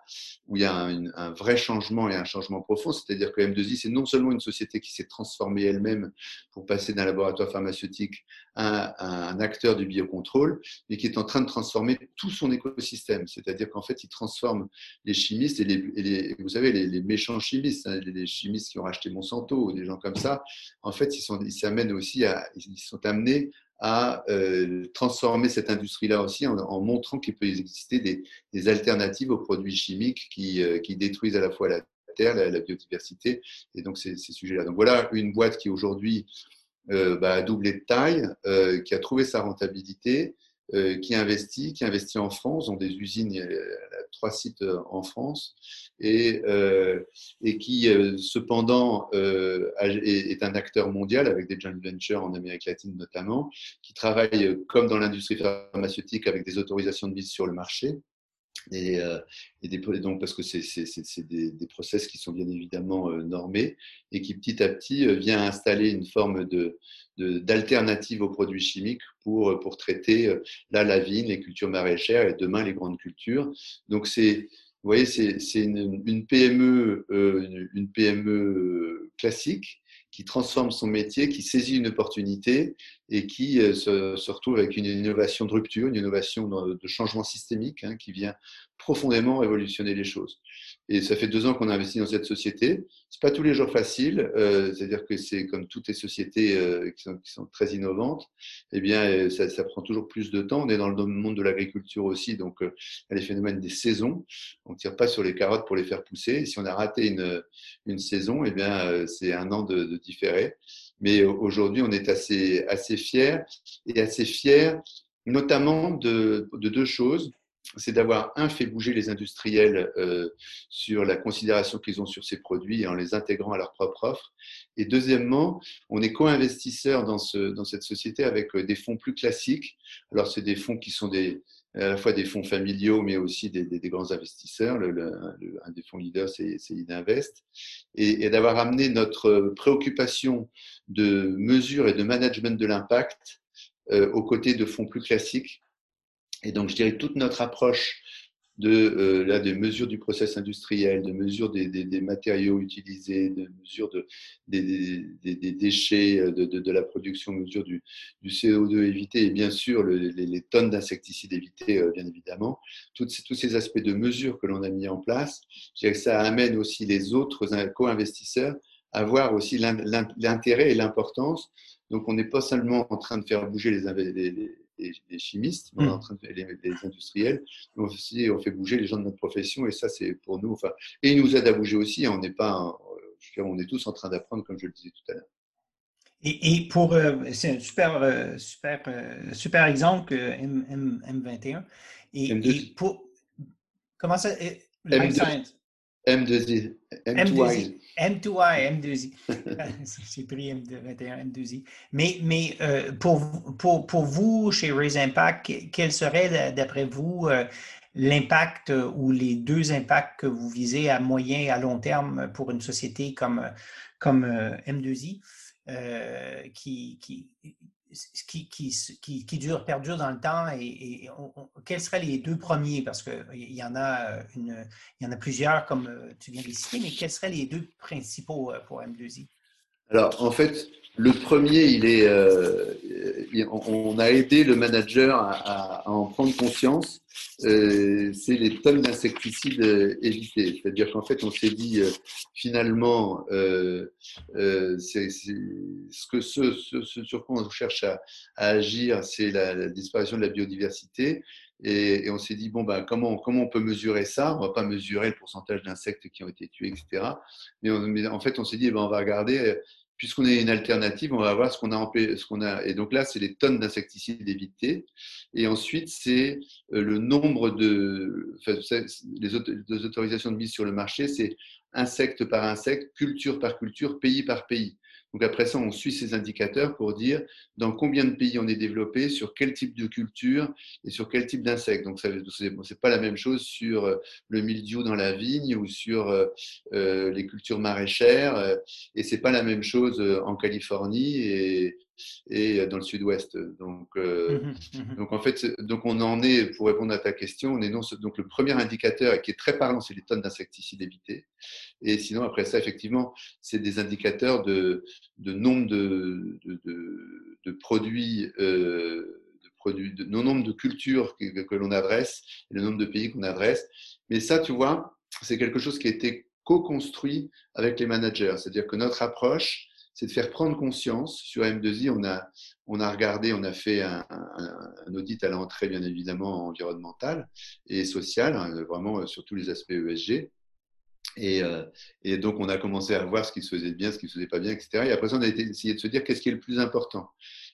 [0.48, 2.92] où il y a un, vrai changement et un changement profond.
[2.92, 6.12] C'est-à-dire que M2I, c'est non seulement une société qui s'est transformée elle-même
[6.52, 11.42] pour passer d'un laboratoire pharmaceutique à, un acteur du biocontrôle, mais qui est en train
[11.42, 13.28] de transformer tout son écosystème.
[13.28, 14.68] C'est-à-dire qu'en fait, il transforme
[15.06, 19.10] les chimistes et, les, vous savez, les, méchants chimistes, hein, les, chimistes qui ont racheté
[19.10, 20.44] Monsanto des gens comme ça,
[20.82, 23.52] en fait, ils sont, ils s'amènent aussi à, ils sont amenés
[23.86, 29.76] à euh, transformer cette industrie-là aussi en, montrant qu'il peut exister des, alternatives aux produits
[29.76, 31.82] chimiques qui, euh, qui, détruisent à la fois la
[32.16, 33.42] terre, la, biodiversité
[33.76, 34.64] et donc ces, ces sujets-là.
[34.64, 36.26] Donc voilà une boîte qui aujourd'hui
[36.92, 38.26] euh, bah, a doublé de taille,
[38.86, 40.38] qui a trouvé sa rentabilité,
[41.02, 43.48] qui investit, qui investit en France, ont des usines,
[44.12, 45.56] trois sites en France,
[46.00, 46.42] et,
[47.42, 53.50] et qui cependant est, un acteur mondial avec des joint ventures en Amérique latine notamment,
[53.82, 58.00] qui travaille comme dans l'industrie pharmaceutique avec des autorisations de mise sur le marché.
[58.72, 59.00] Et,
[59.62, 60.62] et des, donc parce que c'est
[61.28, 63.78] des, des, process qui sont bien évidemment normés
[64.12, 66.80] et qui petit à petit vient installer une forme de,
[67.18, 70.34] d'alternatives aux produits chimiques pour, pour traiter
[70.72, 73.52] là la vigne, les cultures maraîchères et demain les grandes cultures.
[73.90, 74.48] Donc c'est
[74.84, 79.82] vous voyez, c'est une, une, PME, une, une, PME classique
[80.14, 82.76] qui transforme son métier, qui saisit une opportunité
[83.10, 87.84] et qui se, se retrouve avec une innovation de rupture, une innovation de changement systémique
[87.84, 88.36] hein, qui vient
[88.78, 90.40] profondément révolutionner les choses.
[90.90, 92.86] Et ça fait deux ans qu'on investit dans cette société.
[93.10, 96.92] C'est pas tous les jours facile, euh, c'est-à-dire que c'est comme toutes les sociétés euh,
[96.92, 98.28] qui, sont, qui, sont, très innovantes.
[98.74, 100.64] Eh bien, euh, ça, ça, prend toujours plus de temps.
[100.64, 102.76] On est dans le monde de l'agriculture aussi, donc euh,
[103.10, 104.26] il y a les phénomènes des saisons.
[104.66, 106.34] On tire pas sur les carottes pour les faire pousser.
[106.34, 107.42] Et si on a raté une,
[107.86, 110.56] une saison, eh bien, euh, c'est un an de, de différé.
[111.00, 113.40] Mais aujourd'hui, on est assez assez fiers
[113.86, 114.74] et assez fiers,
[115.26, 117.32] notamment de, de deux choses
[117.78, 120.30] c'est d'avoir, un, fait bouger les industriels euh,
[120.70, 124.34] sur la considération qu'ils ont sur ces produits en les intégrant à leur propre offre.
[124.78, 129.14] Et deuxièmement, on est co-investisseur dans, ce, dans cette société avec euh, des fonds plus
[129.14, 129.78] classiques.
[130.12, 131.12] Alors, c'est des fonds qui sont
[131.76, 134.76] à la fois des fonds familiaux, mais aussi des, grands investisseurs.
[134.76, 137.44] Un des fonds leaders, c'est Idinvest.
[137.96, 140.50] Et, et d'avoir amené notre préoccupation
[140.88, 143.42] de mesure et de management de l'impact
[143.92, 145.62] euh, aux côtés de fonds plus classiques
[146.44, 148.04] et donc, je dirais toute notre approche
[148.58, 153.50] de, euh, là, des mesures du process industriel, de mesures des, des, matériaux utilisés, de
[153.60, 154.08] mesures de,
[154.48, 157.84] des, des déchets euh, de, de, la production, mesures du,
[158.22, 162.60] du CO2 évité et bien sûr les, les, tonnes d'insecticides évitées, euh, bien évidemment.
[162.94, 165.42] Toutes, tous ces aspects de mesures que l'on a mis en place,
[165.76, 168.56] je dirais que ça amène aussi les autres co-investisseurs
[168.92, 171.50] à voir aussi l'intérêt et l'importance.
[171.90, 175.86] Donc, on n'est pas seulement en train de faire bouger les, les des, chimistes, on
[175.86, 176.02] est en hmm.
[176.02, 177.44] train de faire les, industriels,
[177.76, 180.52] mais aussi on fait bouger les gens de notre profession et ça c'est pour nous,
[180.52, 182.78] enfin, et ils nous aident à bouger aussi, on n'est pas,
[183.20, 185.28] je on est tous en train d'apprendre comme je le disais tout à l'heure.
[186.26, 191.66] Et, pour, euh, c'est un super, euh, super, euh, super exemple, M, M, 21
[192.14, 192.74] Et, M2.
[192.76, 193.04] pour,
[193.98, 194.30] comment ça,
[194.86, 195.54] M2,
[196.08, 196.76] M2I.
[197.06, 197.80] M2I.
[197.98, 199.12] M2I, M2I.
[200.14, 201.64] J'ai pris M21, M2I.
[201.92, 203.20] Mais, euh, pour,
[204.06, 207.46] vous, chez Raise Impact, quel serait, d'après vous, euh,
[207.96, 212.32] l'impact euh, ou les deux impacts que vous visez à moyen et à long terme
[212.34, 213.50] pour une société comme,
[214.00, 214.26] comme
[214.68, 215.22] M2I,
[216.54, 217.28] qui, qui,
[218.28, 221.10] qui, qui, qui, dure, perdure dans le temps et,
[221.66, 222.82] quels seraient les deux premiers?
[222.82, 224.68] Parce qu'il y, en a une,
[225.00, 227.30] il y en a plusieurs, comme euh, tu viens de les citer, mais quels seraient
[227.30, 229.28] les deux principaux euh, pour M2I?
[229.90, 232.76] Alors, en fait, le premier, il est, euh,
[233.50, 237.02] on a aidé le manager à, en prendre conscience.
[237.46, 240.62] Euh, c'est les tonnes d'insecticides euh, évitées.
[240.62, 241.82] C'est-à-dire qu'en fait, on s'est dit
[242.36, 246.54] finalement, c'est, ce que ce,
[246.84, 248.00] sur quoi on cherche à,
[248.36, 251.24] agir, c'est la, disparition de la biodiversité.
[251.64, 254.36] Et, on s'est dit bon ben comment comment on peut mesurer ça?
[254.36, 257.14] On va pas mesurer le pourcentage d'insectes qui ont été tués, etc.
[257.64, 259.58] Mais, en fait, on s'est dit ben, on va regarder
[260.04, 261.92] puisqu'on est une alternative, on va voir ce qu'on a,
[262.28, 262.66] qu'on a.
[262.66, 264.86] Et donc là, c'est les tonnes d'insecticides évités.
[265.34, 266.42] Et ensuite, c'est
[266.74, 268.38] euh, le nombre de.
[269.22, 271.38] les autorisations de mise sur le marché, c'est
[271.72, 274.78] insecte par insecte, culture par culture, pays par pays.
[275.14, 277.22] Donc après ça, on suit ces indicateurs pour dire
[277.58, 280.52] dans combien de pays on est développé, sur quel type de culture
[280.84, 281.86] et sur quel type d'insectes.
[281.86, 283.98] Donc ce n'est pas la même chose sur euh,
[284.30, 286.26] le mildiou dans la vigne ou sur euh,
[286.74, 288.58] euh, les cultures maraîchères.
[288.96, 291.78] Et c'est pas la même chose en Californie et,
[292.30, 293.38] et dans le sud-ouest.
[293.38, 297.14] Donc, euh, mmh mmh donc, en fait, donc on en est, pour répondre à ta
[297.14, 300.22] question, on est non, donc le premier indicateur qui est très parlant, c'est les tonnes
[300.22, 301.26] d'insecticides évités.
[301.82, 304.84] Et sinon, après ça, effectivement, c'est des indicateurs de,
[305.18, 306.62] de nombre de, de,
[307.46, 308.32] de, produits.
[308.40, 312.86] Euh, de produits, de, nombre de cultures que, que l'on adresse et le nombre de
[312.86, 313.66] pays qu'on adresse.
[314.10, 318.36] Mais ça, tu vois, c'est quelque chose qui a été co-construit avec les managers.
[318.38, 321.20] C'est-à-dire que notre approche, c'est de faire prendre conscience.
[321.20, 322.28] Sur M2I, on a,
[322.68, 324.06] on a regardé, on a fait un,
[324.94, 327.28] audit à l'entrée, bien évidemment, environnemental
[327.68, 330.30] et social, hein, vraiment euh, sur tous les aspects ESG.
[331.16, 331.64] Et, euh,
[332.04, 334.10] et, donc, on a commencé à voir ce qui se faisait bien, ce qui ne
[334.10, 334.86] se faisait pas bien, etc.
[334.88, 337.08] Et après ça, on a essayé de se dire qu'est-ce qui est le plus important.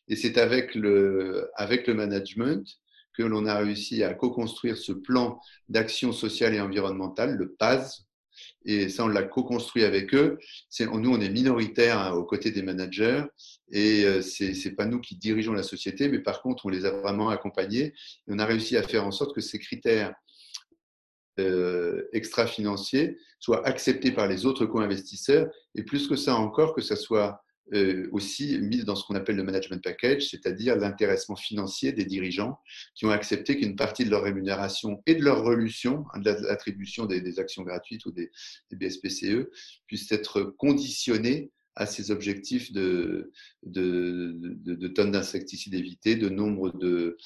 [0.07, 2.65] Et c'est avec le, avec le management
[3.13, 8.05] que l'on a réussi à co-construire ce plan d'action sociale et environnementale, le PAS,
[8.65, 10.37] et ça, on l'a co-construit avec eux.
[10.79, 13.23] Nous, on est minoritaires hein, aux côtés des managers.
[13.71, 16.85] Et euh, ce n'est pas nous qui dirigeons la société, mais par contre, on les
[16.85, 17.85] a vraiment accompagnés.
[17.85, 17.93] Et
[18.27, 20.13] on a réussi à faire en sorte que ces critères
[21.39, 25.49] euh, extra-financiers soient acceptés par les autres co-investisseurs.
[25.75, 27.41] Et plus que ça encore, que ça soit
[28.11, 32.59] aussi mis dans ce qu'on appelle le management package, c'est-à-dire l'intéressement financier des dirigeants
[32.95, 37.05] qui ont accepté qu'une partie de leur rémunération et de leur relution, hein, de l'attribution
[37.05, 38.31] des, actions gratuites ou des,
[38.71, 39.49] des BSPCE,
[39.87, 43.31] puisse être conditionnée à ces objectifs de,
[43.63, 47.17] de, de, tonnes d'insecticides évités, de nombre de,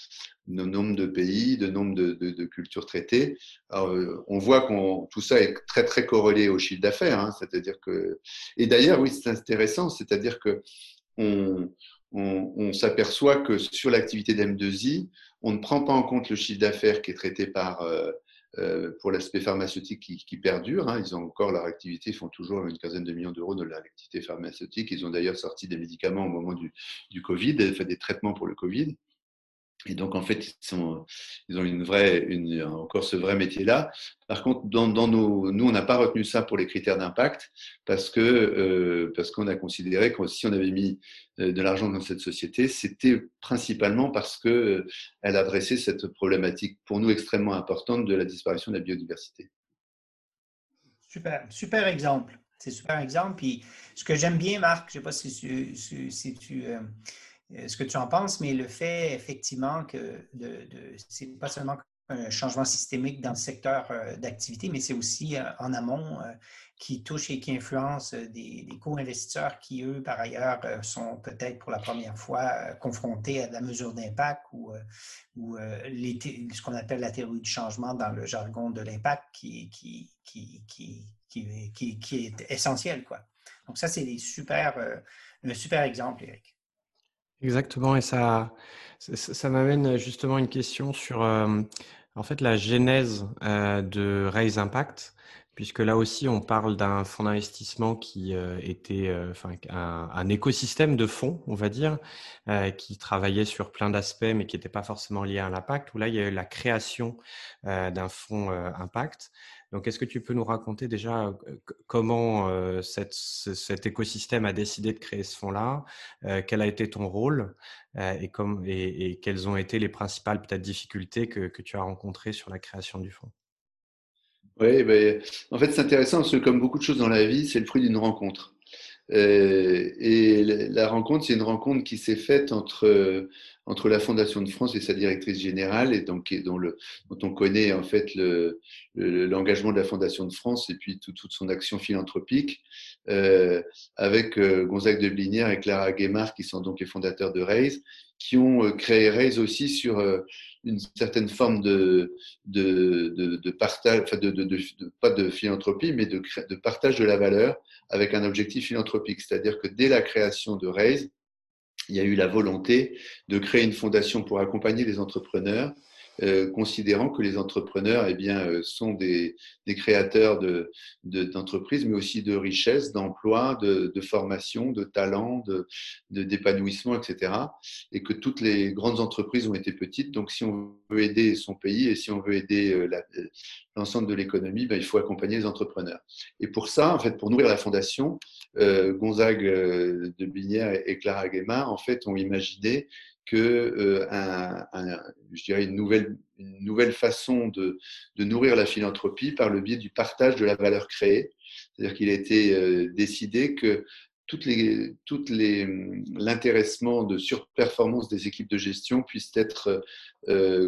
[0.47, 3.35] nombre de pays, de nombre de, cultures traitées.
[3.73, 7.19] Euh, on voit que tout ça est très très corrélé au chiffre d'affaires.
[7.19, 8.19] Hein, c'est-à-dire que,
[8.55, 10.61] et d'ailleurs, oui, c'est intéressant, c'est-à-dire que
[11.17, 11.71] on,
[12.11, 15.09] on, s'aperçoit que sur l'activité d'M2I,
[15.41, 18.11] on ne prend pas en compte le chiffre d'affaires qui est traité par euh,
[19.01, 20.87] pour l'aspect pharmaceutique qui, qui perdure.
[20.87, 20.99] Hein.
[20.99, 24.91] Ils ont encore leur activité, font toujours une quinzaine de millions d'euros de l'activité pharmaceutique.
[24.91, 26.73] Ils ont d'ailleurs sorti des médicaments au moment du,
[27.09, 28.95] du Covid, fait des traitements pour le Covid.
[29.85, 31.05] Et donc, en fait, ils, sont,
[31.49, 32.27] ils ont une vraie,
[32.65, 33.91] encore ce vrai métier-là.
[34.27, 37.51] Par contre, dans, dans nos, nous, on n'a pas retenu ça pour les critères d'impact
[37.85, 40.99] parce que euh, parce qu'on a considéré que si on avait mis
[41.39, 44.87] euh, de l'argent dans cette société, c'était principalement parce que euh,
[45.21, 49.51] elle adressait cette problématique pour nous extrêmement importante de la disparition de la biodiversité.
[51.09, 52.39] Super, super exemple.
[52.63, 53.35] C'est super exemple.
[53.35, 56.79] Puis, ce que j'aime bien, Marc, je ne sais pas si tu, si, tu euh,
[57.67, 61.77] ce que tu en penses, mais le fait effectivement que de, de c'est pas seulement
[62.09, 66.19] un changement systémique dans le secteur euh, d'activité, mais c'est aussi euh, en amont
[66.77, 71.79] qui touche et qui influence des, co-investisseurs qui, eux, par ailleurs, sont peut-être pour la
[71.79, 74.73] première fois confrontés à la mesure d'impact ou,
[75.37, 79.71] ce qu'on appelle la théorie du changement dans le jargon de l'impact qui,
[81.35, 83.05] est essentiel.
[83.65, 84.77] Donc ça, c'est super,
[85.43, 86.52] un super exemple, Eric.
[87.43, 88.53] Exactement, et ça,
[88.99, 91.61] ça, m'amène justement une question sur euh,
[92.15, 95.13] en fait la genèse euh, de Raise Impact,
[95.53, 100.95] puisque là aussi on parle d'un fonds d'investissement qui euh, était enfin un, un, écosystème
[100.95, 101.97] de fonds, on va dire,
[102.77, 105.93] qui travaillait sur plein d'aspects, mais qui n'était pas forcément lié à l'impact.
[105.93, 107.17] Où là il y a eu la création
[107.63, 109.31] d'un fonds Impact.
[109.73, 111.35] Donc, est-ce que tu peux nous raconter déjà
[111.87, 112.47] comment
[112.83, 115.83] cet écosystème a décidé de créer ce fonds-là?
[116.45, 117.55] Quel a été ton rôle?
[117.99, 118.29] Et,
[118.65, 122.99] et, quelles ont été les principales peut-être difficultés que, tu as rencontrées sur la création
[122.99, 123.31] du fonds?
[124.59, 127.47] Oui, ben, en fait, c'est intéressant parce que comme beaucoup de choses dans la vie,
[127.47, 128.53] c'est le fruit d'une rencontre.
[129.09, 130.32] et
[130.73, 133.29] la rencontre, c'est une rencontre qui s'est faite entre
[133.65, 136.21] entre la Fondation de France et sa directrice générale, et dont,
[137.09, 138.13] on connaît en fait
[138.95, 142.61] l'engagement le, de la Fondation de France et puis toute son action philanthropique,
[143.09, 143.61] euh,
[143.95, 147.83] avec euh, Gonzague de Blinière et Clara Guémard, qui sont donc les fondateurs de Raise,
[148.23, 150.21] qui ont euh, créé Raise aussi sur euh,
[150.63, 154.57] une certaine forme de, de, de, partage, enfin de, de,
[155.01, 157.57] pas de philanthropie, mais de, de partage de la valeur
[157.89, 159.19] avec un objectif philanthropique.
[159.19, 161.11] C'est-à-dire que dès la création de Raise,
[161.89, 165.73] il y a eu la volonté de créer une fondation pour accompagner les entrepreneurs
[166.21, 170.39] euh, considérant que les entrepreneurs eh bien, euh, sont des, des créateurs
[171.03, 175.43] d'entreprises, de, mais aussi de richesses, d'emplois, de, de, formation, de talents,
[176.11, 177.33] d'épanouissement, etc.
[177.91, 180.11] Et que toutes les grandes entreprises ont été petites.
[180.11, 182.87] Donc, si on veut aider son pays et si on veut aider euh,
[183.75, 186.01] l'ensemble de l'économie, ben, il faut accompagner les entrepreneurs.
[186.39, 188.19] Et pour ça, en fait, pour nourrir la fondation,
[188.55, 192.87] Gonzague de Binière et Clara Guémard, en fait, ont imaginé
[193.25, 194.05] que euh,
[195.31, 197.79] je dirais une nouvelle, une nouvelle façon de,
[198.15, 201.31] de, nourrir la philanthropie par le biais du partage de la valeur créée.
[201.75, 203.85] C'est-à-dire qu'il a été euh, décidé que
[204.27, 205.67] toutes les, toutes les,
[206.13, 209.79] l'intéressement de surperformance des équipes de gestion puisse être euh,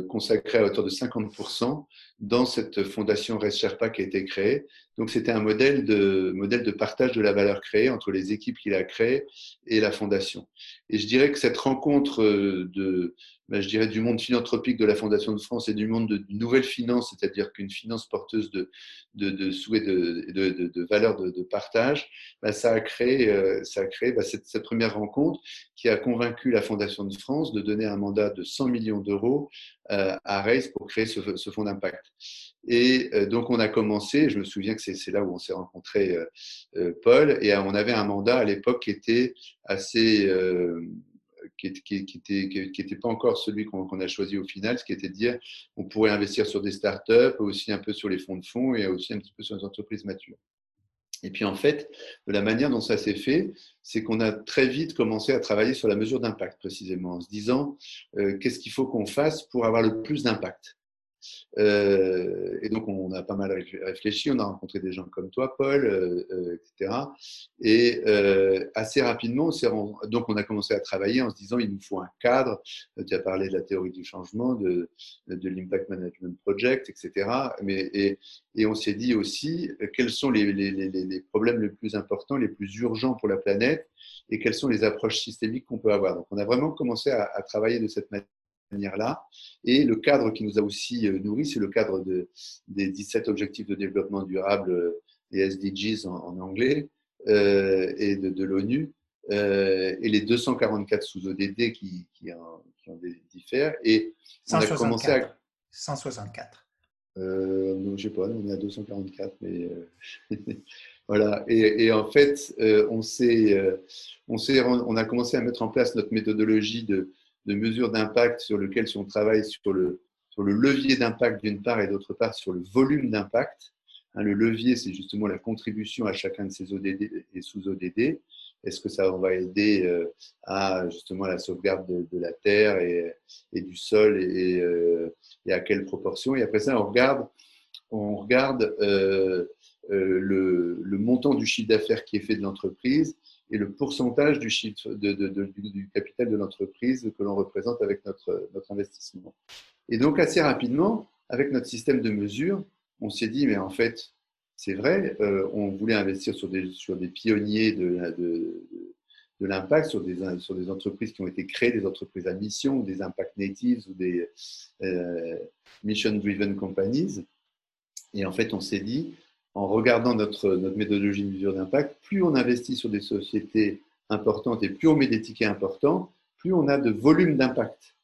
[0.10, 1.86] consacré à hauteur de 50%
[2.20, 4.66] dans cette fondation Rest Sherpa qui a été créée.
[4.98, 8.58] Donc, c'était un modèle de, modèle de partage de la valeur créée entre les équipes
[8.58, 9.26] qu'il a créées
[9.68, 10.48] et la fondation.
[10.90, 13.16] Et je dirais que cette rencontre de,
[13.48, 16.26] ben, je dirais, du monde philanthropique de la Fondation de France et du monde de,
[16.30, 18.72] nouvelle finance, c'est-à-dire qu'une finance porteuse de,
[19.14, 22.10] de, de souhaits de, de, de, valeurs de, partage,
[22.42, 25.40] ben, ça a créé, euh, ça a créé ben, cette, première rencontre
[25.76, 29.45] qui a convaincu la Fondation de France de donner un mandat de 100 millions d'euros
[29.92, 32.06] euh, à Race pour créer ce, fonds d'impact.
[32.68, 35.54] Et euh, donc, on a commencé, je me souviens que c'est là où on s'est
[35.54, 36.18] rencontré,
[37.04, 39.34] Paul, et on avait un mandat à l'époque qui était
[39.66, 40.30] assez
[41.58, 45.10] qui n'était qui, était, pas encore celui qu'on a choisi au final, ce qui était
[45.10, 45.40] de dire
[45.78, 48.88] on pourrait investir sur des startups, aussi un peu sur les fonds de fonds et
[48.88, 50.38] aussi un petit peu sur les entreprises matures.
[51.24, 51.90] Et puis en fait,
[52.28, 55.88] la manière dont ça s'est fait, c'est qu'on a très vite commencé à travailler sur
[55.88, 57.78] la mesure d'impact précisément, en se disant
[58.18, 60.78] euh, qu'est-ce qu'il faut qu'on fasse pour avoir le plus d'impact?
[61.58, 63.52] Euh, et donc, on a pas mal
[63.84, 66.92] réfléchi, on a rencontré des gens comme toi, Paul, euh, euh, etc.
[67.62, 68.02] Et
[68.76, 72.00] assez rapidement, on donc on a commencé à travailler en se disant, il nous faut
[72.00, 72.62] un cadre.
[73.08, 74.90] Tu as parlé de la théorie du changement, de,
[75.28, 77.30] l'Impact Management Project, etc.
[77.62, 82.74] Mais, et, on s'est dit aussi, quels sont les, problèmes les plus importants, les plus
[82.78, 83.88] urgents pour la planète
[84.30, 86.16] et quelles sont les approches systémiques qu'on peut avoir.
[86.16, 88.28] Donc, on a vraiment commencé à travailler de cette manière
[88.76, 89.24] manière-là.
[89.64, 92.30] Et le cadre qui nous a aussi euh, nourri, c'est le cadre de,
[92.68, 94.94] des 17 objectifs de développement durable,
[95.32, 96.90] les euh, SDGs en, anglais,
[97.28, 98.92] euh, et de, l'ONU,
[99.32, 103.00] et les 244 sous-ODD qui, qui, en, qui en
[103.32, 103.76] diffèrent.
[103.84, 104.14] Et
[104.52, 105.36] on a commencé à...
[105.72, 106.66] 164.
[107.18, 109.70] Euh, je ne sais pas, on est à 244, mais
[111.08, 111.44] voilà.
[111.48, 112.54] Et, et, en fait,
[112.90, 113.58] on, s'est,
[114.28, 117.12] on, on a commencé à mettre en place notre méthodologie de,
[117.46, 121.62] de mesures d'impact sur lequel si on travaille sur le, sur le levier d'impact d'une
[121.62, 123.74] part et d'autre part sur le volume d'impact.
[124.16, 128.20] Hein, le levier, c'est justement la contribution à chacun de ces ODD et sous-ODD.
[128.64, 130.12] Est-ce que ça va aider euh,
[130.44, 133.14] à justement la sauvegarde de, la terre et,
[133.54, 136.36] et, du sol et, euh, et, à quelle proportion?
[136.36, 137.28] Et après ça, on regarde,
[137.92, 139.46] on regarde euh
[139.88, 143.16] le, le, montant du chiffre d'affaires qui est fait de l'entreprise
[143.52, 145.14] et le pourcentage du, chiffre de,
[145.58, 149.34] du capital de l'entreprise que l'on représente avec notre, notre investissement.
[149.90, 152.64] Et donc, assez rapidement, avec notre système de mesure,
[153.02, 154.12] on s'est dit, mais en fait,
[154.56, 158.64] c'est vrai, euh, on voulait investir sur des, sur des pionniers de, de,
[159.42, 162.80] de l'impact, sur des, sur des entreprises qui ont été créées, des entreprises à mission,
[162.80, 164.30] des impact natives ou des
[164.82, 165.38] euh,
[165.84, 167.26] mission-driven companies.
[168.14, 169.14] Et en fait, on s'est dit,
[169.56, 174.62] en regardant notre, notre méthodologie de mesure d'impact, plus on investit sur des sociétés importantes
[174.64, 177.96] et plus on met des tickets importants, plus on a de volume d'impact.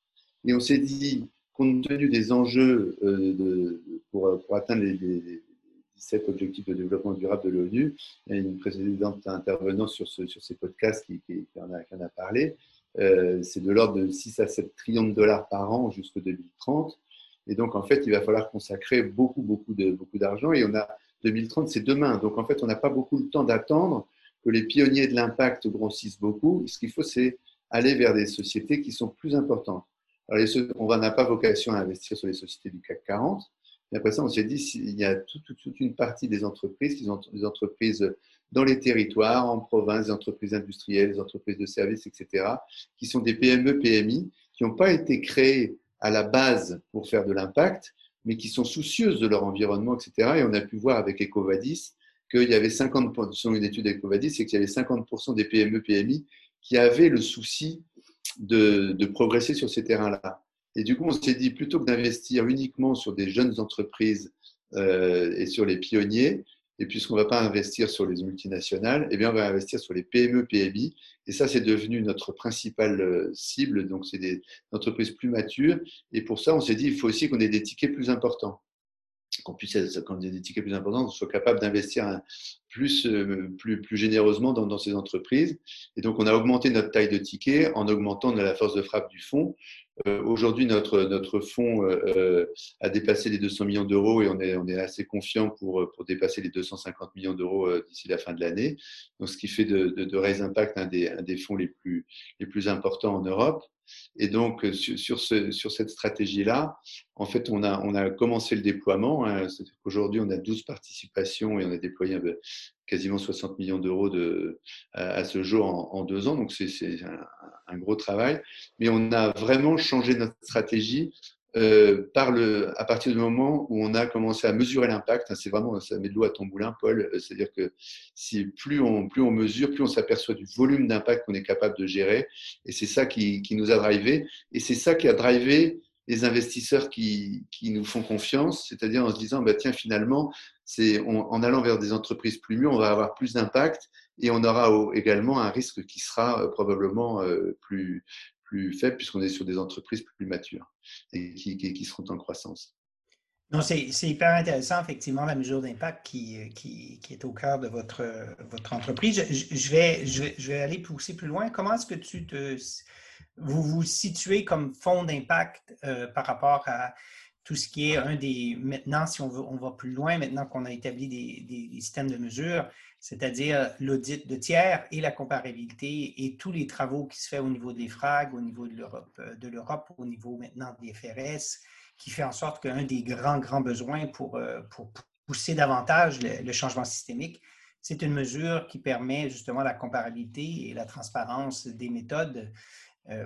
[0.46, 5.44] Et on s'est dit, compte tenu des enjeux euh, pour, pour, atteindre les, les,
[5.98, 7.96] 17 objectifs de développement durable de l'ONU,
[8.28, 12.02] une précédente intervenante sur, ce, sur ces podcasts qui, qui, qui, en, a, qui en,
[12.02, 12.56] a, parlé,
[12.98, 16.98] euh, c'est de l'ordre de 6 à 7 trillions de dollars par an jusqu'en 2030.
[17.48, 20.48] Et donc, en fait, il va falloir consacrer beaucoup, beaucoup d'argent.
[20.48, 20.88] Beaucoup et on a
[21.24, 22.18] 2030, c'est demain.
[22.18, 24.08] Donc, en fait, on n'a pas beaucoup le temps d'attendre
[24.44, 26.64] que les pionniers de l'impact grossissent beaucoup.
[26.68, 27.38] Ce qu'il faut, c'est
[27.70, 29.86] aller vers des sociétés qui sont plus importantes.
[30.30, 33.44] Alors, on n'a pas vocation à investir sur les sociétés du CAC 40.
[33.92, 35.44] Mais après ça, on s'est dit qu'il y a toute,
[35.80, 37.02] une partie des entreprises
[37.34, 38.16] des entreprises
[38.52, 42.46] dans les territoires, en province, des entreprises industrielles, des entreprises de services, etc.,
[42.98, 47.26] qui sont des PME, PMI, qui n'ont pas été créées à la base pour faire
[47.26, 47.94] de l'impact,
[48.26, 50.12] mais qui sont soucieuses de leur environnement, etc.
[50.38, 51.94] Et on a pu voir avec Ecovadis
[52.32, 55.82] qu'il y avait 50%, selon une étude d'Ecovadis, c'est qu'il y avait 50% des PME,
[55.82, 56.26] PMI
[56.62, 57.84] qui avaient le souci
[58.38, 60.44] de, progresser sur ces terrains-là.
[60.76, 64.32] Et du coup, on s'est dit, plutôt que d'investir uniquement sur des jeunes entreprises
[64.76, 66.46] euh, et sur les pionniers,
[66.80, 69.94] Et puisqu'on ne va pas investir sur les multinationales, eh bien, on va investir sur
[69.94, 70.96] les PME, PMI.
[71.28, 73.88] Et ça, c'est devenu notre principale euh, cible.
[73.88, 74.42] Donc, c'est des
[74.72, 75.80] entreprises plus matures.
[76.12, 78.62] Et pour ça, on s'est dit, il faut aussi qu'on ait des tickets plus importants
[79.44, 82.20] qu'on puisse, quand on ait des tickets plus importants, qu'on soit capable d'investir
[82.72, 85.60] plus, euh, plus, plus généreusement dans, dans, ces entreprises.
[85.98, 89.10] Et donc, on a augmenté notre taille de ticket en augmentant la force de frappe
[89.12, 89.56] du fonds.
[90.08, 92.46] Euh, aujourd'hui, notre, notre fonds euh,
[92.80, 96.06] a dépassé les 200 millions d'euros et on est, on est assez confiant pour, pour
[96.06, 98.78] dépasser les 250 millions d'euros d'ici la fin de l'année.
[99.20, 101.68] Donc, ce qui fait de, de, de Raise Impact un des, un des fonds les
[101.68, 102.08] plus,
[102.40, 103.64] les plus importants en Europe.
[104.18, 106.78] Et donc, sur, ce, sur cette stratégie-là,
[107.16, 109.26] en fait, on a, commencé le déploiement.
[109.26, 109.48] Hein.
[109.86, 112.20] On a 12 participations et on a déployé
[112.86, 114.10] quasiment 60 millions d'euros
[114.94, 115.66] à, ce jour
[115.96, 116.36] en, deux ans.
[116.36, 117.00] Donc, c'est
[117.68, 118.42] un, gros travail.
[118.80, 121.14] Mais on a vraiment changé notre stratégie
[121.58, 125.36] euh, par le, à partir du moment où on a commencé à mesurer l'impact, hein,
[125.36, 127.10] c'est vraiment, ça met de l'eau à ton boulin, Paul.
[127.14, 127.74] Euh, c'est-à-dire que
[128.16, 131.78] si plus on, plus on mesure, plus on s'aperçoit du volume d'impact qu'on est capable
[131.78, 132.28] de gérer.
[132.66, 134.28] Et c'est ça qui, qui, nous a drivé.
[134.54, 139.14] Et c'est ça qui a drivé les investisseurs qui, qui nous font confiance, c'est-à-dire en
[139.14, 140.34] se disant, bah, tiens, finalement,
[140.66, 143.90] c'est en allant vers des entreprises plus mûres, on va avoir plus d'impact
[144.20, 147.22] et on aura également un risque qui sera euh, probablement
[147.62, 148.06] plus,
[148.52, 150.70] plus faible puisqu'on est sur des entreprises plus matures
[151.14, 152.76] et qui, qui, seront en croissance.
[153.50, 157.68] Non, c'est hyper intéressant, effectivement, la mesure d'impact qui, qui, qui, est au cœur de
[157.68, 158.06] votre,
[158.50, 159.26] votre entreprise.
[159.30, 161.50] Je, vais, je, vais, je vais aller pousser plus loin.
[161.50, 162.58] Comment est-ce que tu te,
[163.38, 166.94] vous vous situez comme fonds d'impact euh, par rapport à
[167.44, 170.46] tout ce qui est un des, maintenant, si on, veut, on va plus loin, maintenant
[170.46, 172.70] qu'on a établi des, des, systèmes de mesure,
[173.02, 177.50] c'est-à-dire l'audit de tiers et la comparabilité et tous les travaux qui se font au
[177.50, 181.58] niveau de l'EFRAG, au niveau de l'Europe, euh, de l'Europe, au niveau maintenant des FRS,
[181.98, 184.62] qui fait en sorte qu'un des grands, grands besoins pour, euh,
[185.26, 187.42] pousser davantage le, changement systémique,
[187.82, 192.52] c'est une mesure qui permet justement la comparabilité et la transparence des méthodes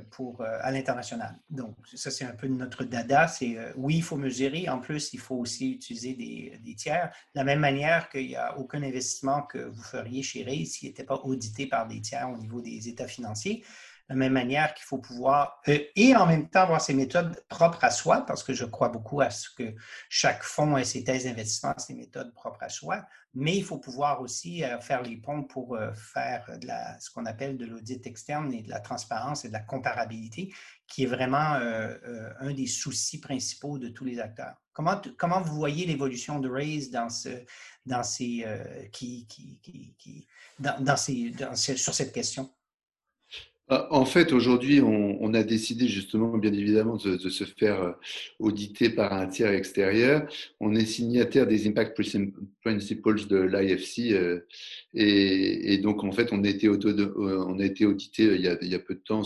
[0.09, 1.37] pour, euh, à l'international.
[1.49, 3.27] Donc, ça, c'est un peu notre dada.
[3.27, 4.69] C'est euh, oui, il faut mesurer.
[4.69, 7.11] En plus, il faut aussi utiliser des, des tiers.
[7.33, 10.89] De la même manière qu'il n'y a aucun investissement que vous feriez chez Ray s'il
[10.89, 13.63] n'était pas audité par des tiers au niveau des états financiers
[14.07, 17.43] de la même manière qu'il faut pouvoir, euh, et en même temps avoir ses méthodes
[17.49, 19.73] propres à soi, parce que je crois beaucoup à ce que
[20.09, 23.03] chaque fonds ait ses thèses d'investissement, ses méthodes propres à soi,
[23.33, 26.67] mais il faut pouvoir aussi euh, faire les ponts pour euh, faire de
[26.99, 30.53] ce qu'on appelle de l'audit externe et de la transparence et de la comparabilité,
[30.87, 31.55] qui est vraiment
[32.39, 34.53] un des soucis principaux de tous les acteurs.
[34.71, 37.43] Comment, comment vous voyez l'évolution de Raise dans ce,
[37.87, 38.45] dans ces,
[38.91, 39.59] qui, qui,
[39.97, 40.27] qui,
[40.59, 42.53] dans, dans ces, sur cette question?
[43.67, 47.91] Ah, en fait, aujourd'hui, on, a décidé justement, bien évidemment, de, se faire euh,
[48.37, 50.27] auditer par un tiers extérieur.
[50.59, 51.99] On est signataire des Impact
[52.63, 54.45] Principles de l'IFC euh,
[54.93, 58.99] et, donc, en fait, on a été, euh, on audité il y a, peu de
[58.99, 59.23] temps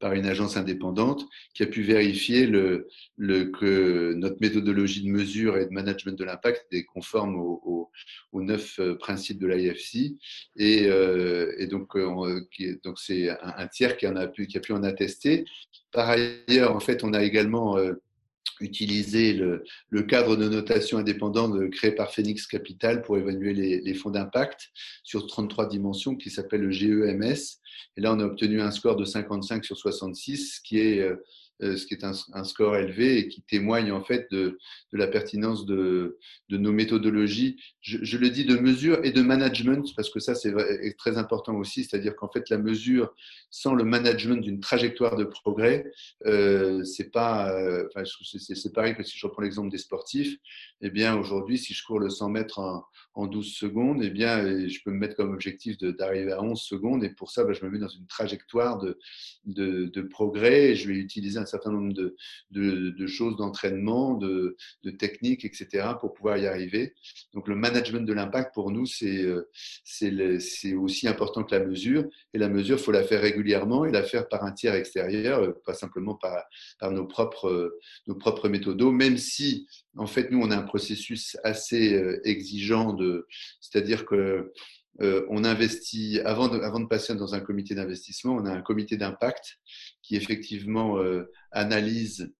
[0.00, 1.24] par une agence indépendante
[1.54, 6.84] qui a pu vérifier que notre méthodologie de mesure et de management de l'impact est
[6.84, 7.90] conforme aux,
[8.34, 10.16] neuf principes de l'IFC.
[10.56, 10.88] Et,
[11.68, 11.96] donc,
[12.82, 15.44] donc c'est un, tiers qui, en a pu, qui a pu en attester.
[15.92, 17.94] Par ailleurs, en fait, on a également euh,
[18.60, 19.64] utilisé le,
[20.02, 24.70] cadre de notation indépendante créé par Phoenix Capital pour évaluer les, les fonds d'impact
[25.02, 27.60] sur 33 dimensions qui s'appelle le GEMS.
[27.96, 31.16] Et là, on a obtenu un score de 55 sur 66, qui est euh,
[31.60, 34.58] ce qui est un, score élevé et qui témoigne en fait de,
[34.92, 36.18] la pertinence de,
[36.50, 37.56] nos méthodologies.
[37.80, 40.52] Je, le dis de mesure et de management parce que ça c'est
[40.98, 43.14] très important aussi, c'est-à-dire qu'en fait la mesure
[43.50, 45.90] sans le management d'une trajectoire de progrès,
[46.26, 50.36] euh, c'est pas, euh, enfin, c'est pareil que si je reprends l'exemple des sportifs,
[50.82, 52.84] eh bien aujourd'hui si je cours le 100 mètres en,
[53.14, 57.04] en 12 secondes, eh bien je peux me mettre comme objectif d'arriver à 11 secondes.
[57.04, 58.98] Et pour ça bah, je me mets dans une trajectoire de,
[59.44, 64.56] de, de progrès et je vais utiliser un un certain nombre de, choses d'entraînement, de,
[64.82, 66.94] de, techniques, etc., pour pouvoir y arriver.
[67.34, 69.26] Donc le management de l'impact, pour nous, c'est
[69.84, 72.04] c'est aussi important que la mesure.
[72.34, 75.40] Et la mesure, il faut la faire régulièrement et la faire par un tiers extérieur,
[75.42, 76.44] euh, pas simplement par,
[76.90, 79.66] nos, propres, nos propres méthodos, même si,
[79.96, 82.96] en fait, nous, on a un processus assez euh, exigeant,
[83.60, 84.52] c'est-à-dire que
[85.02, 88.96] euh, investit, avant de, avant de passer dans un comité d'investissement, on a un comité
[88.96, 89.58] d'impact
[90.06, 92.32] qui effectivement euh, analyse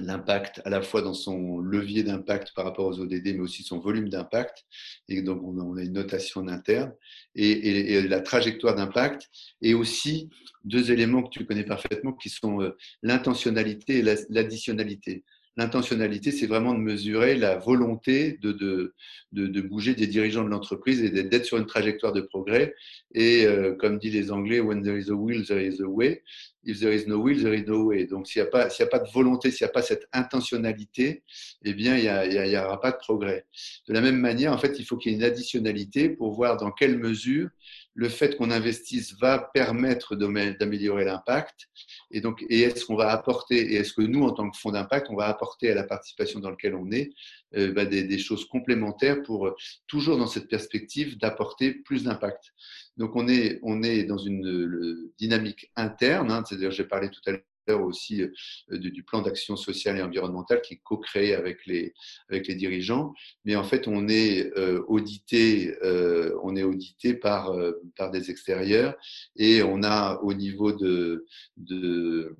[0.00, 3.78] l'impact à la fois dans son levier d'impact par rapport aux ODD, mais aussi son
[3.78, 4.64] volume d'impact.
[5.08, 6.92] Et donc, on a, une notation interne
[7.34, 9.28] et, la trajectoire d'impact.
[9.62, 10.30] Et aussi
[10.64, 15.24] deux éléments que tu connais parfaitement qui sont euh, l'intentionnalité et l'additionnalité.
[15.56, 18.92] L'intentionnalité, c'est vraiment de mesurer la volonté de, de,
[19.32, 22.74] de, bouger des dirigeants de l'entreprise et d'être sur une trajectoire de progrès.
[23.14, 26.22] Et euh, comme disent les Anglais, when there is a will, there is a way.
[26.64, 28.06] If there is no will, there is no way.
[28.06, 31.22] Donc, s'il n'y a, pas, a pas de volonté, s'il n'y a pas cette intentionnalité,
[31.64, 33.46] eh bien, il n'y aura pas de progrès.
[33.86, 36.56] De la même manière, en fait, il faut qu'il y ait une additionnalité pour voir
[36.56, 37.48] dans quelle mesure
[37.94, 41.68] le fait qu'on investisse va permettre d'améliorer l'impact.
[42.10, 45.08] Et donc est-ce qu'on va apporter et est-ce que nous en tant que fonds d'impact
[45.10, 47.12] on va apporter à la participation dans laquelle on est
[47.56, 49.54] euh, bah, des, des, choses complémentaires pour euh,
[49.86, 52.52] toujours dans cette perspective d'apporter plus d'impact?
[52.96, 57.32] Donc on est on est dans une dynamique interne hein, c'est-à-dire j'ai parlé tout à
[57.32, 57.40] l'heure
[57.72, 61.94] aussi euh, du, plan d'action sociale et environnementale qui est co-créé avec les,
[62.28, 63.12] avec les dirigeants.
[63.44, 67.54] Mais en fait, on est euh, audité, euh, on est audité par,
[67.96, 68.94] par des extérieurs
[69.36, 72.36] et on a au niveau de, de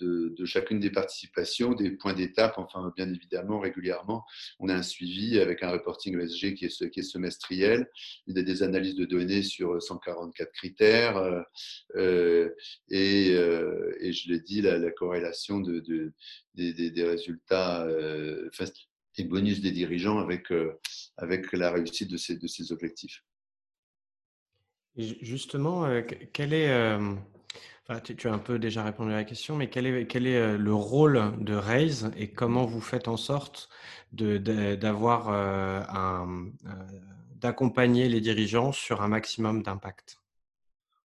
[0.00, 2.54] de, chacune des participations, des points d'étape.
[2.56, 4.24] Enfin, bien évidemment, régulièrement,
[4.58, 7.88] on a un suivi avec un reporting ESG qui est, semestriel,
[8.26, 11.42] il y a des analyses de données sur 144 critères euh,
[11.96, 12.50] euh,
[12.88, 16.12] et, euh, et, je l'ai dit, la, corrélation de, de
[16.54, 17.86] des, résultats
[19.16, 20.48] et bonus des dirigeants avec,
[21.16, 23.24] avec la réussite de ces, de ces objectifs.
[24.96, 26.98] Justement, quel est
[27.98, 31.32] tu, as un peu déjà répondu à la question, mais quel est, euh, le rôle
[31.40, 33.68] de Raise et comment vous faites en sorte
[34.12, 36.70] d'avoir euh, un, euh,
[37.40, 40.18] d'accompagner les dirigeants sur un maximum d'impact?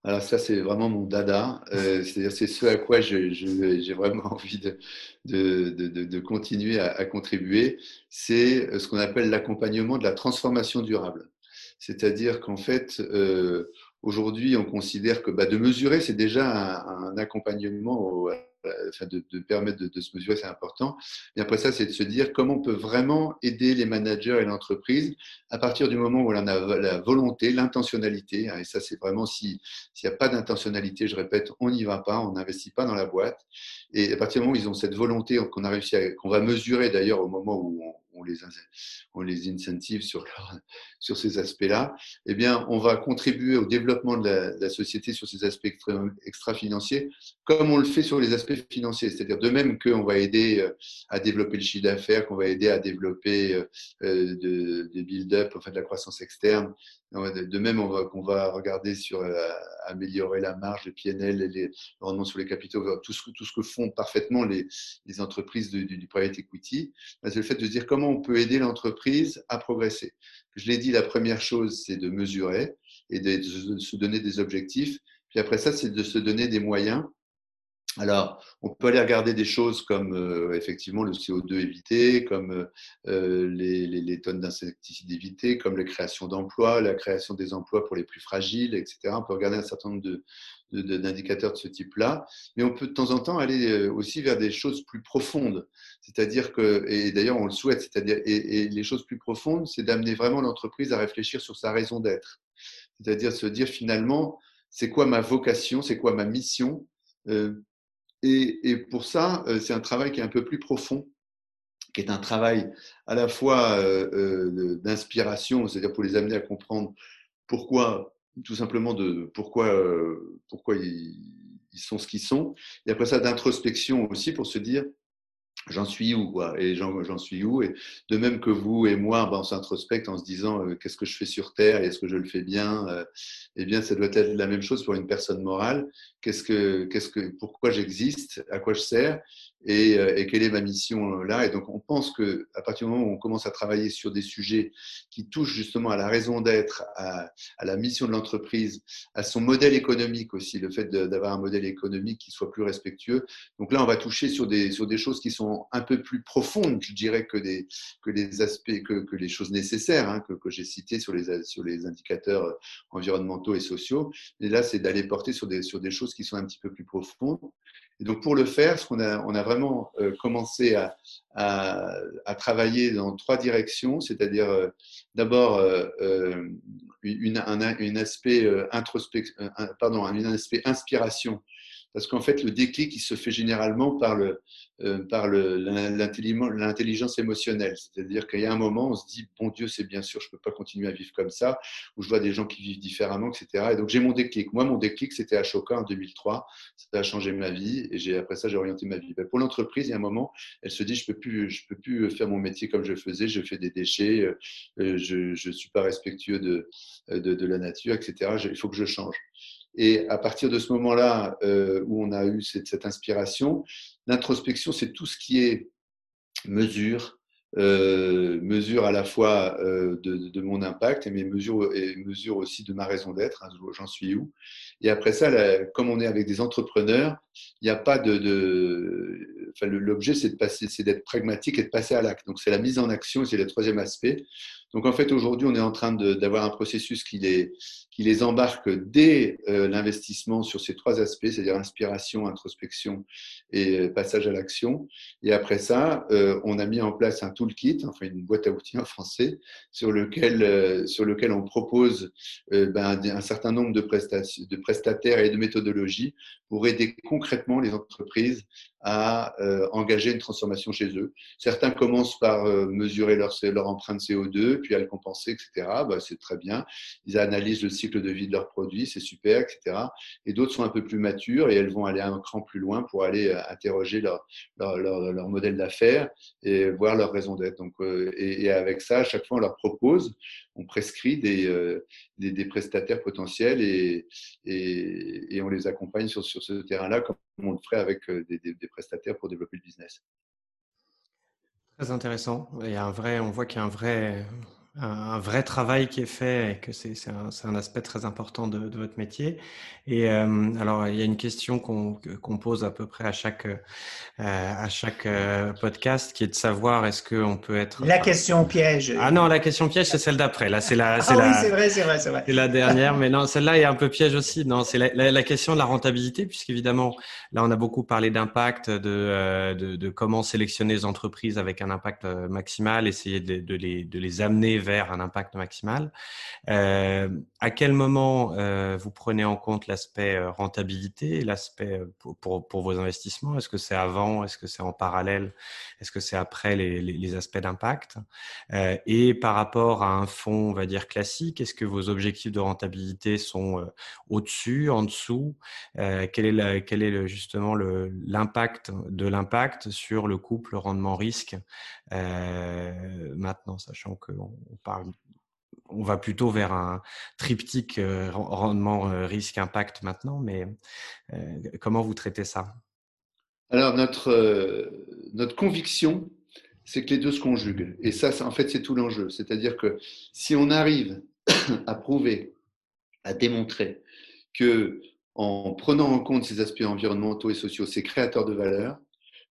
[0.04, 1.62] Alors ça, c'est vraiment mon dada.
[1.70, 4.60] C'est ce à quoi j'ai vraiment envie
[5.24, 7.78] de, continuer à, contribuer.
[8.08, 11.28] C'est ce qu'on appelle l'accompagnement de la transformation durable.
[11.78, 13.00] C'est-à-dire qu'en fait,
[14.02, 18.26] Aujourd'hui, on considère que bah, de mesurer, c'est déjà un, accompagnement,
[18.88, 20.96] enfin de, permettre de, se mesurer, c'est important.
[21.36, 24.44] Et après ça, c'est de se dire comment on peut vraiment aider les managers et
[24.44, 25.14] l'entreprise
[25.50, 28.48] à partir du moment où on a la volonté, l'intentionnalité.
[28.48, 29.58] Hein, et ça, c'est vraiment s'il
[30.02, 33.06] n'y a pas d'intentionnalité, je répète, on n'y va pas, on n'investit pas dans la
[33.06, 33.40] boîte.
[33.94, 36.28] Et à partir du moment où ils ont cette volonté qu'on a réussi à, qu'on
[36.28, 38.36] va mesurer d'ailleurs au moment où on, on les,
[39.14, 40.24] on incentive sur,
[41.00, 41.94] ces aspects-là,
[42.26, 45.68] eh bien, on va contribuer au développement de la, société sur ces aspects
[46.24, 47.10] extra-financiers,
[47.44, 49.10] comme on le fait sur les aspects financiers.
[49.10, 50.70] C'est-à-dire de même qu'on va aider euh,
[51.08, 53.64] à développer le chiffre d'affaires, qu'on va aider à développer euh,
[54.02, 56.72] euh, des build-up, fait, de la croissance externe.
[57.12, 59.22] De même, on va, qu'on va regarder sur
[59.86, 63.62] améliorer la marge, le PNL, les rendements sur les capitaux, tout ce, tout ce que
[63.62, 64.66] font parfaitement les,
[65.06, 66.92] les entreprises du, du, private equity.
[67.24, 70.14] C'est le fait de dire comment on peut aider l'entreprise à progresser.
[70.56, 72.74] Je l'ai dit, la première chose, c'est de mesurer
[73.10, 73.42] et de
[73.78, 74.98] se donner des objectifs.
[75.28, 77.04] Puis après ça, c'est de se donner des moyens.
[77.98, 82.68] Alors, on peut aller regarder des choses comme euh, effectivement le CO2 évité, comme
[83.06, 87.84] euh, les, les, les, tonnes d'insecticides évitées, comme la création d'emplois, la création des emplois
[87.84, 89.10] pour les plus fragiles, etc.
[89.12, 90.02] On peut regarder un certain nombre
[90.72, 92.24] d'indicateurs de ce type-là,
[92.56, 95.68] mais on peut de temps en temps aller euh, aussi vers des choses plus profondes.
[96.00, 100.14] C'est-à-dire que, et d'ailleurs on le souhaite, c'est-à-dire, et, les choses plus profondes, c'est d'amener
[100.14, 102.40] vraiment l'entreprise à réfléchir sur sa raison d'être.
[103.00, 104.38] C'est-à-dire se dire finalement,
[104.70, 106.86] c'est quoi ma vocation, c'est quoi ma mission.
[107.28, 107.62] Euh,
[108.22, 111.08] et, pour ça, euh, c'est un travail qui est un peu plus profond
[111.94, 112.72] qui est un travail
[113.06, 113.78] à la fois
[114.82, 116.94] d'inspiration, c'est-à-dire pour les amener à comprendre
[117.46, 118.12] pourquoi
[118.44, 121.14] tout simplement de pourquoi, euh, pourquoi ils,
[121.74, 122.54] sont ce qu'ils sont.
[122.86, 124.84] Et après ça, d'introspection aussi pour se dire
[125.68, 127.62] j'en suis où quoi, et j'en suis où.
[127.62, 127.74] Et
[128.10, 131.06] de même que vous et moi, ben, on s'introspecte en se disant euh, qu'est-ce que
[131.06, 133.04] je fais sur Terre et est-ce que je le fais bien euh,
[133.56, 135.88] Eh bien, ça doit être la même chose pour une personne morale.
[136.20, 139.20] Qu'est-ce que, qu'est-ce que, pourquoi j'existe, à quoi je sers
[139.64, 141.46] et, euh, et, quelle est ma mission euh, là.
[141.46, 144.10] Et donc, on pense que à partir du moment où on commence à travailler sur
[144.10, 144.72] des sujets
[145.10, 147.30] qui touchent justement à la raison d'être, à,
[147.62, 148.82] la mission de l'entreprise,
[149.14, 153.24] à son modèle économique aussi, le fait d'avoir un modèle économique qui soit plus respectueux.
[153.58, 156.22] Donc là, on va toucher sur des, sur des choses qui sont un peu plus
[156.22, 157.68] profondes, je dirais, que, des,
[158.02, 161.62] que les aspects, que, les choses nécessaires hein, que, que j'ai citées sur les, sur
[161.62, 162.58] les indicateurs
[162.90, 164.12] environnementaux et sociaux.
[164.40, 166.72] Et là, c'est d'aller porter sur des, sur des choses qui sont un petit peu
[166.72, 167.38] plus profondes.
[168.02, 170.96] Et donc pour le faire, ce qu'on a, on a vraiment euh, commencé à,
[172.36, 174.70] travailler dans trois directions, c'est-à-dire euh,
[175.14, 176.48] d'abord euh,
[177.04, 178.44] une, un, une aspect
[179.78, 181.42] pardon, un aspect inspiration
[181.92, 184.42] parce qu'en fait, le déclic, il se fait généralement par le,
[184.80, 187.76] euh, par l'intelligence émotionnelle.
[187.76, 190.28] C'est-à-dire qu'il y a un moment, on se dit, bon Dieu, c'est bien sûr, je
[190.28, 191.58] ne peux pas continuer à vivre comme ça,
[191.96, 193.70] ou je vois des gens qui vivent différemment, etc.
[193.72, 194.52] Et donc, j'ai mon déclic.
[194.52, 196.46] Moi, mon déclic, c'était à Choca en 2003.
[196.76, 197.88] Ça a changé ma vie.
[197.90, 199.12] Et après ça, j'ai orienté ma vie.
[199.14, 200.32] Ben, pour l'entreprise, il y a un moment,
[200.62, 202.94] elle se dit, je ne peux, plus, je peux plus faire mon métier comme je
[202.94, 203.28] faisais.
[203.28, 204.26] Je fais des déchets,
[204.80, 206.70] euh, je ne suis pas respectueux de,
[207.08, 208.32] de, de la nature, etc.
[208.50, 209.16] il faut que je change.
[209.76, 213.64] Et à partir de ce moment-là, euh, où on a eu cette, inspiration,
[214.06, 215.70] l'introspection, c'est tout ce qui est
[216.46, 217.18] mesure,
[217.58, 222.64] euh, mesure à la fois euh, de, mon impact et mes mesures et mesure aussi
[222.64, 223.44] de ma raison d'être.
[223.44, 224.32] Hein, J'en suis où
[224.80, 225.30] Et après ça,
[225.74, 227.16] comme on est avec des entrepreneurs,
[227.60, 228.12] il n'y a pas de,
[229.62, 232.26] l'objet, c'est d'être pragmatique et de passer à l'acte.
[232.26, 234.24] Donc c'est la mise en action, c'est le troisième aspect.
[234.74, 237.52] Donc en fait, aujourd'hui, on est en train d'avoir un processus qui les,
[237.92, 243.04] qui les embarque dès euh, l'investissement sur ces trois aspects, c'est-à-dire inspiration, introspection
[243.52, 244.88] et euh, passage à l'action.
[245.22, 248.50] Et après ça, euh, on a mis en place un toolkit, enfin une boîte à
[248.50, 249.38] outils en français,
[249.72, 252.12] sur lequel, sur lequel on propose
[252.50, 256.14] ben, un certain nombre de, prestataires et de méthodologies
[256.48, 258.44] pour aider concrètement les entreprises
[258.80, 259.34] à
[259.72, 261.12] engager une transformation chez eux.
[261.38, 265.50] Certains commencent par mesurer leur empreinte CO2, puis à le compenser, etc.
[265.88, 266.64] Bah, c'est très bien.
[267.06, 269.76] Ils analysent le cycle de vie de leurs produits, c'est super, etc.
[270.26, 272.82] Et d'autres sont un peu plus matures et elles vont aller un cran plus loin
[272.82, 274.26] pour aller euh, interroger leur,
[274.58, 276.10] leur, leur, modèle d'affaires
[276.42, 277.58] et voir leur raison d'être.
[277.58, 277.74] Donc,
[278.16, 280.14] et, et, avec ça, à chaque fois, on leur propose,
[280.54, 281.78] on prescrit des,
[282.18, 284.06] des, des, prestataires potentiels et,
[284.44, 288.38] et, et, on les accompagne sur, sur ce terrain-là comme on le ferait avec des,
[288.38, 290.02] des prestataires pour développer le business.
[291.78, 292.48] Très intéressant.
[292.62, 294.26] Il y a un vrai, on voit qu'il y a un vrai,
[294.80, 298.58] un, vrai travail qui est fait et que c'est un, un, aspect très important de,
[298.58, 299.38] de votre métier.
[299.88, 303.46] Et euh, alors, il y a une question qu'on pose à peu près à chaque,
[303.46, 303.56] euh,
[304.18, 307.84] à chaque euh, podcast qui est de savoir est-ce qu'on peut être.
[307.84, 308.94] La question piège.
[309.00, 310.48] Ah non, la question piège, c'est celle d'après.
[310.48, 311.00] Là, c'est la.
[311.04, 312.22] Ah la, oui, c'est vrai, c'est vrai, c'est vrai.
[312.24, 314.44] C'est la dernière, mais non, celle-là est un peu piège aussi.
[314.44, 316.94] Non, c'est la, la, la, question de la rentabilité, puisqu'évidemment,
[317.32, 321.70] là, on a beaucoup parlé d'impact, de, de, de, comment sélectionner les entreprises avec un
[321.70, 325.92] impact maximal, essayer de, de les, de les amener vers un impact maximal.
[326.48, 327.08] Euh,
[327.40, 331.80] à quel moment euh, vous prenez en compte l'aspect euh, rentabilité, l'aspect
[332.20, 333.36] pour, pour, vos investissements?
[333.36, 334.24] Est-ce que c'est avant?
[334.24, 335.34] Est-ce que c'est en parallèle?
[335.80, 337.96] Est-ce que c'est après les, les, aspects d'impact?
[338.86, 342.40] Et par rapport à un fonds, on va dire classique, est-ce que vos objectifs de
[342.40, 343.70] rentabilité sont
[344.08, 345.36] au-dessus, en dessous?
[345.74, 351.36] Quel est, la, quel est justement l'impact de l'impact sur le couple rendement-risque
[351.90, 354.32] maintenant, sachant qu'on
[355.72, 356.82] on va plutôt vers un
[357.18, 360.46] triptyque euh, rendement euh, risque impact maintenant, mais
[361.12, 362.54] euh, comment vous traitez ça?
[363.50, 364.72] Alors notre
[365.12, 366.10] notre conviction,
[366.64, 369.10] c'est que les deux se conjuguent, et ça, en fait, c'est tout l'enjeu.
[369.10, 369.78] C'est-à-dire que
[370.12, 371.02] si on arrive
[371.66, 372.34] à prouver,
[373.04, 373.82] à démontrer
[374.32, 374.80] que
[375.14, 378.78] en prenant en compte ces aspects environnementaux et sociaux, ces créateurs de valeur,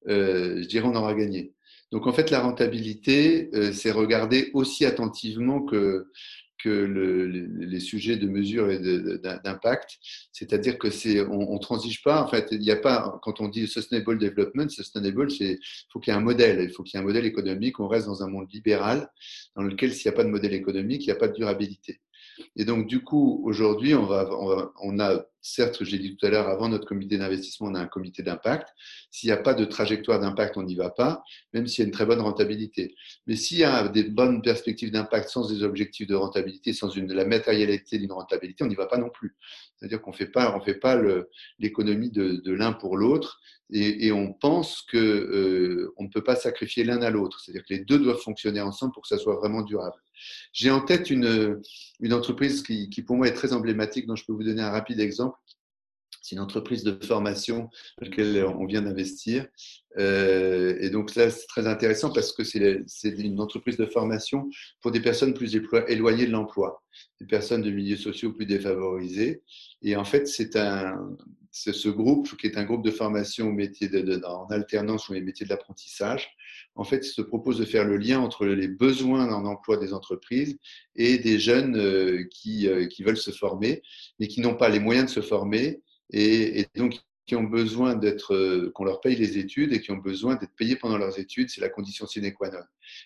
[0.05, 1.53] je dirais on aura gagné.
[1.91, 6.07] Donc en fait, la rentabilité, euh, c'est regarder aussi attentivement que,
[6.63, 8.79] que le, les sujets de mesure et
[9.43, 9.97] d'impact.
[10.31, 12.23] C'est-à-dire que c'est, on, on transige pas.
[12.23, 15.59] En fait, il n'y a pas, quand on dit sustainable development, sustainable, c'est,
[15.91, 16.61] faut qu'il y ait un modèle.
[16.61, 17.79] Il faut qu'il y ait un modèle économique.
[17.79, 19.09] On reste dans un monde libéral
[19.55, 21.99] dans lequel s'il n'y a pas de modèle économique, il n'y a pas de durabilité.
[22.55, 26.25] Et donc, du coup, aujourd'hui, on, va, on, va, on a, certes, j'ai dit tout
[26.25, 28.69] à l'heure, avant notre comité d'investissement, on a un comité d'impact.
[29.09, 31.23] S'il n'y a pas de trajectoire d'impact, on n'y va pas,
[31.53, 32.95] même s'il y a une très bonne rentabilité.
[33.27, 37.25] Mais s'il y a des bonnes perspectives d'impact sans des objectifs de rentabilité, sans la
[37.25, 39.35] matérialité d'une rentabilité, on n'y va pas non plus.
[39.75, 41.01] C'est-à-dire qu'on ne fait pas,
[41.59, 47.01] l'économie de, l'un pour l'autre et, on pense qu'on euh, ne peut pas sacrifier l'un
[47.01, 47.39] à l'autre.
[47.39, 49.95] C'est-à-dire que les deux doivent fonctionner ensemble pour que ça soit vraiment durable.
[50.53, 51.61] J'ai en tête une,
[52.01, 54.71] une entreprise qui, qui, pour moi, est très emblématique, dont je peux vous donner un
[54.71, 55.30] rapide exemple.
[56.21, 57.69] C'est une entreprise de formation
[57.99, 59.47] dans laquelle on vient d'investir.
[59.97, 64.47] Euh, et donc là, c'est très intéressant parce que c'est une entreprise de formation
[64.81, 66.83] pour des personnes plus éloignées de l'emploi,
[67.19, 69.41] des personnes de milieux sociaux plus défavorisés.
[69.81, 70.53] Et en fait, c'est
[71.51, 75.13] ce groupe qui est un groupe de formation au métier de, de, en alternance sur
[75.13, 76.29] les métiers de l'apprentissage.
[76.75, 80.57] En fait, se propose de faire le lien entre les besoins en emploi des entreprises
[80.95, 83.81] et des jeunes euh, qui, euh, qui veulent se former,
[84.19, 86.95] mais qui n'ont pas les moyens de se former et, donc
[87.27, 90.53] qui ont besoin d'être, euh, qu'on leur paye les études et qui ont besoin d'être
[90.55, 92.59] payés pendant leurs études, c'est la condition sine qua non,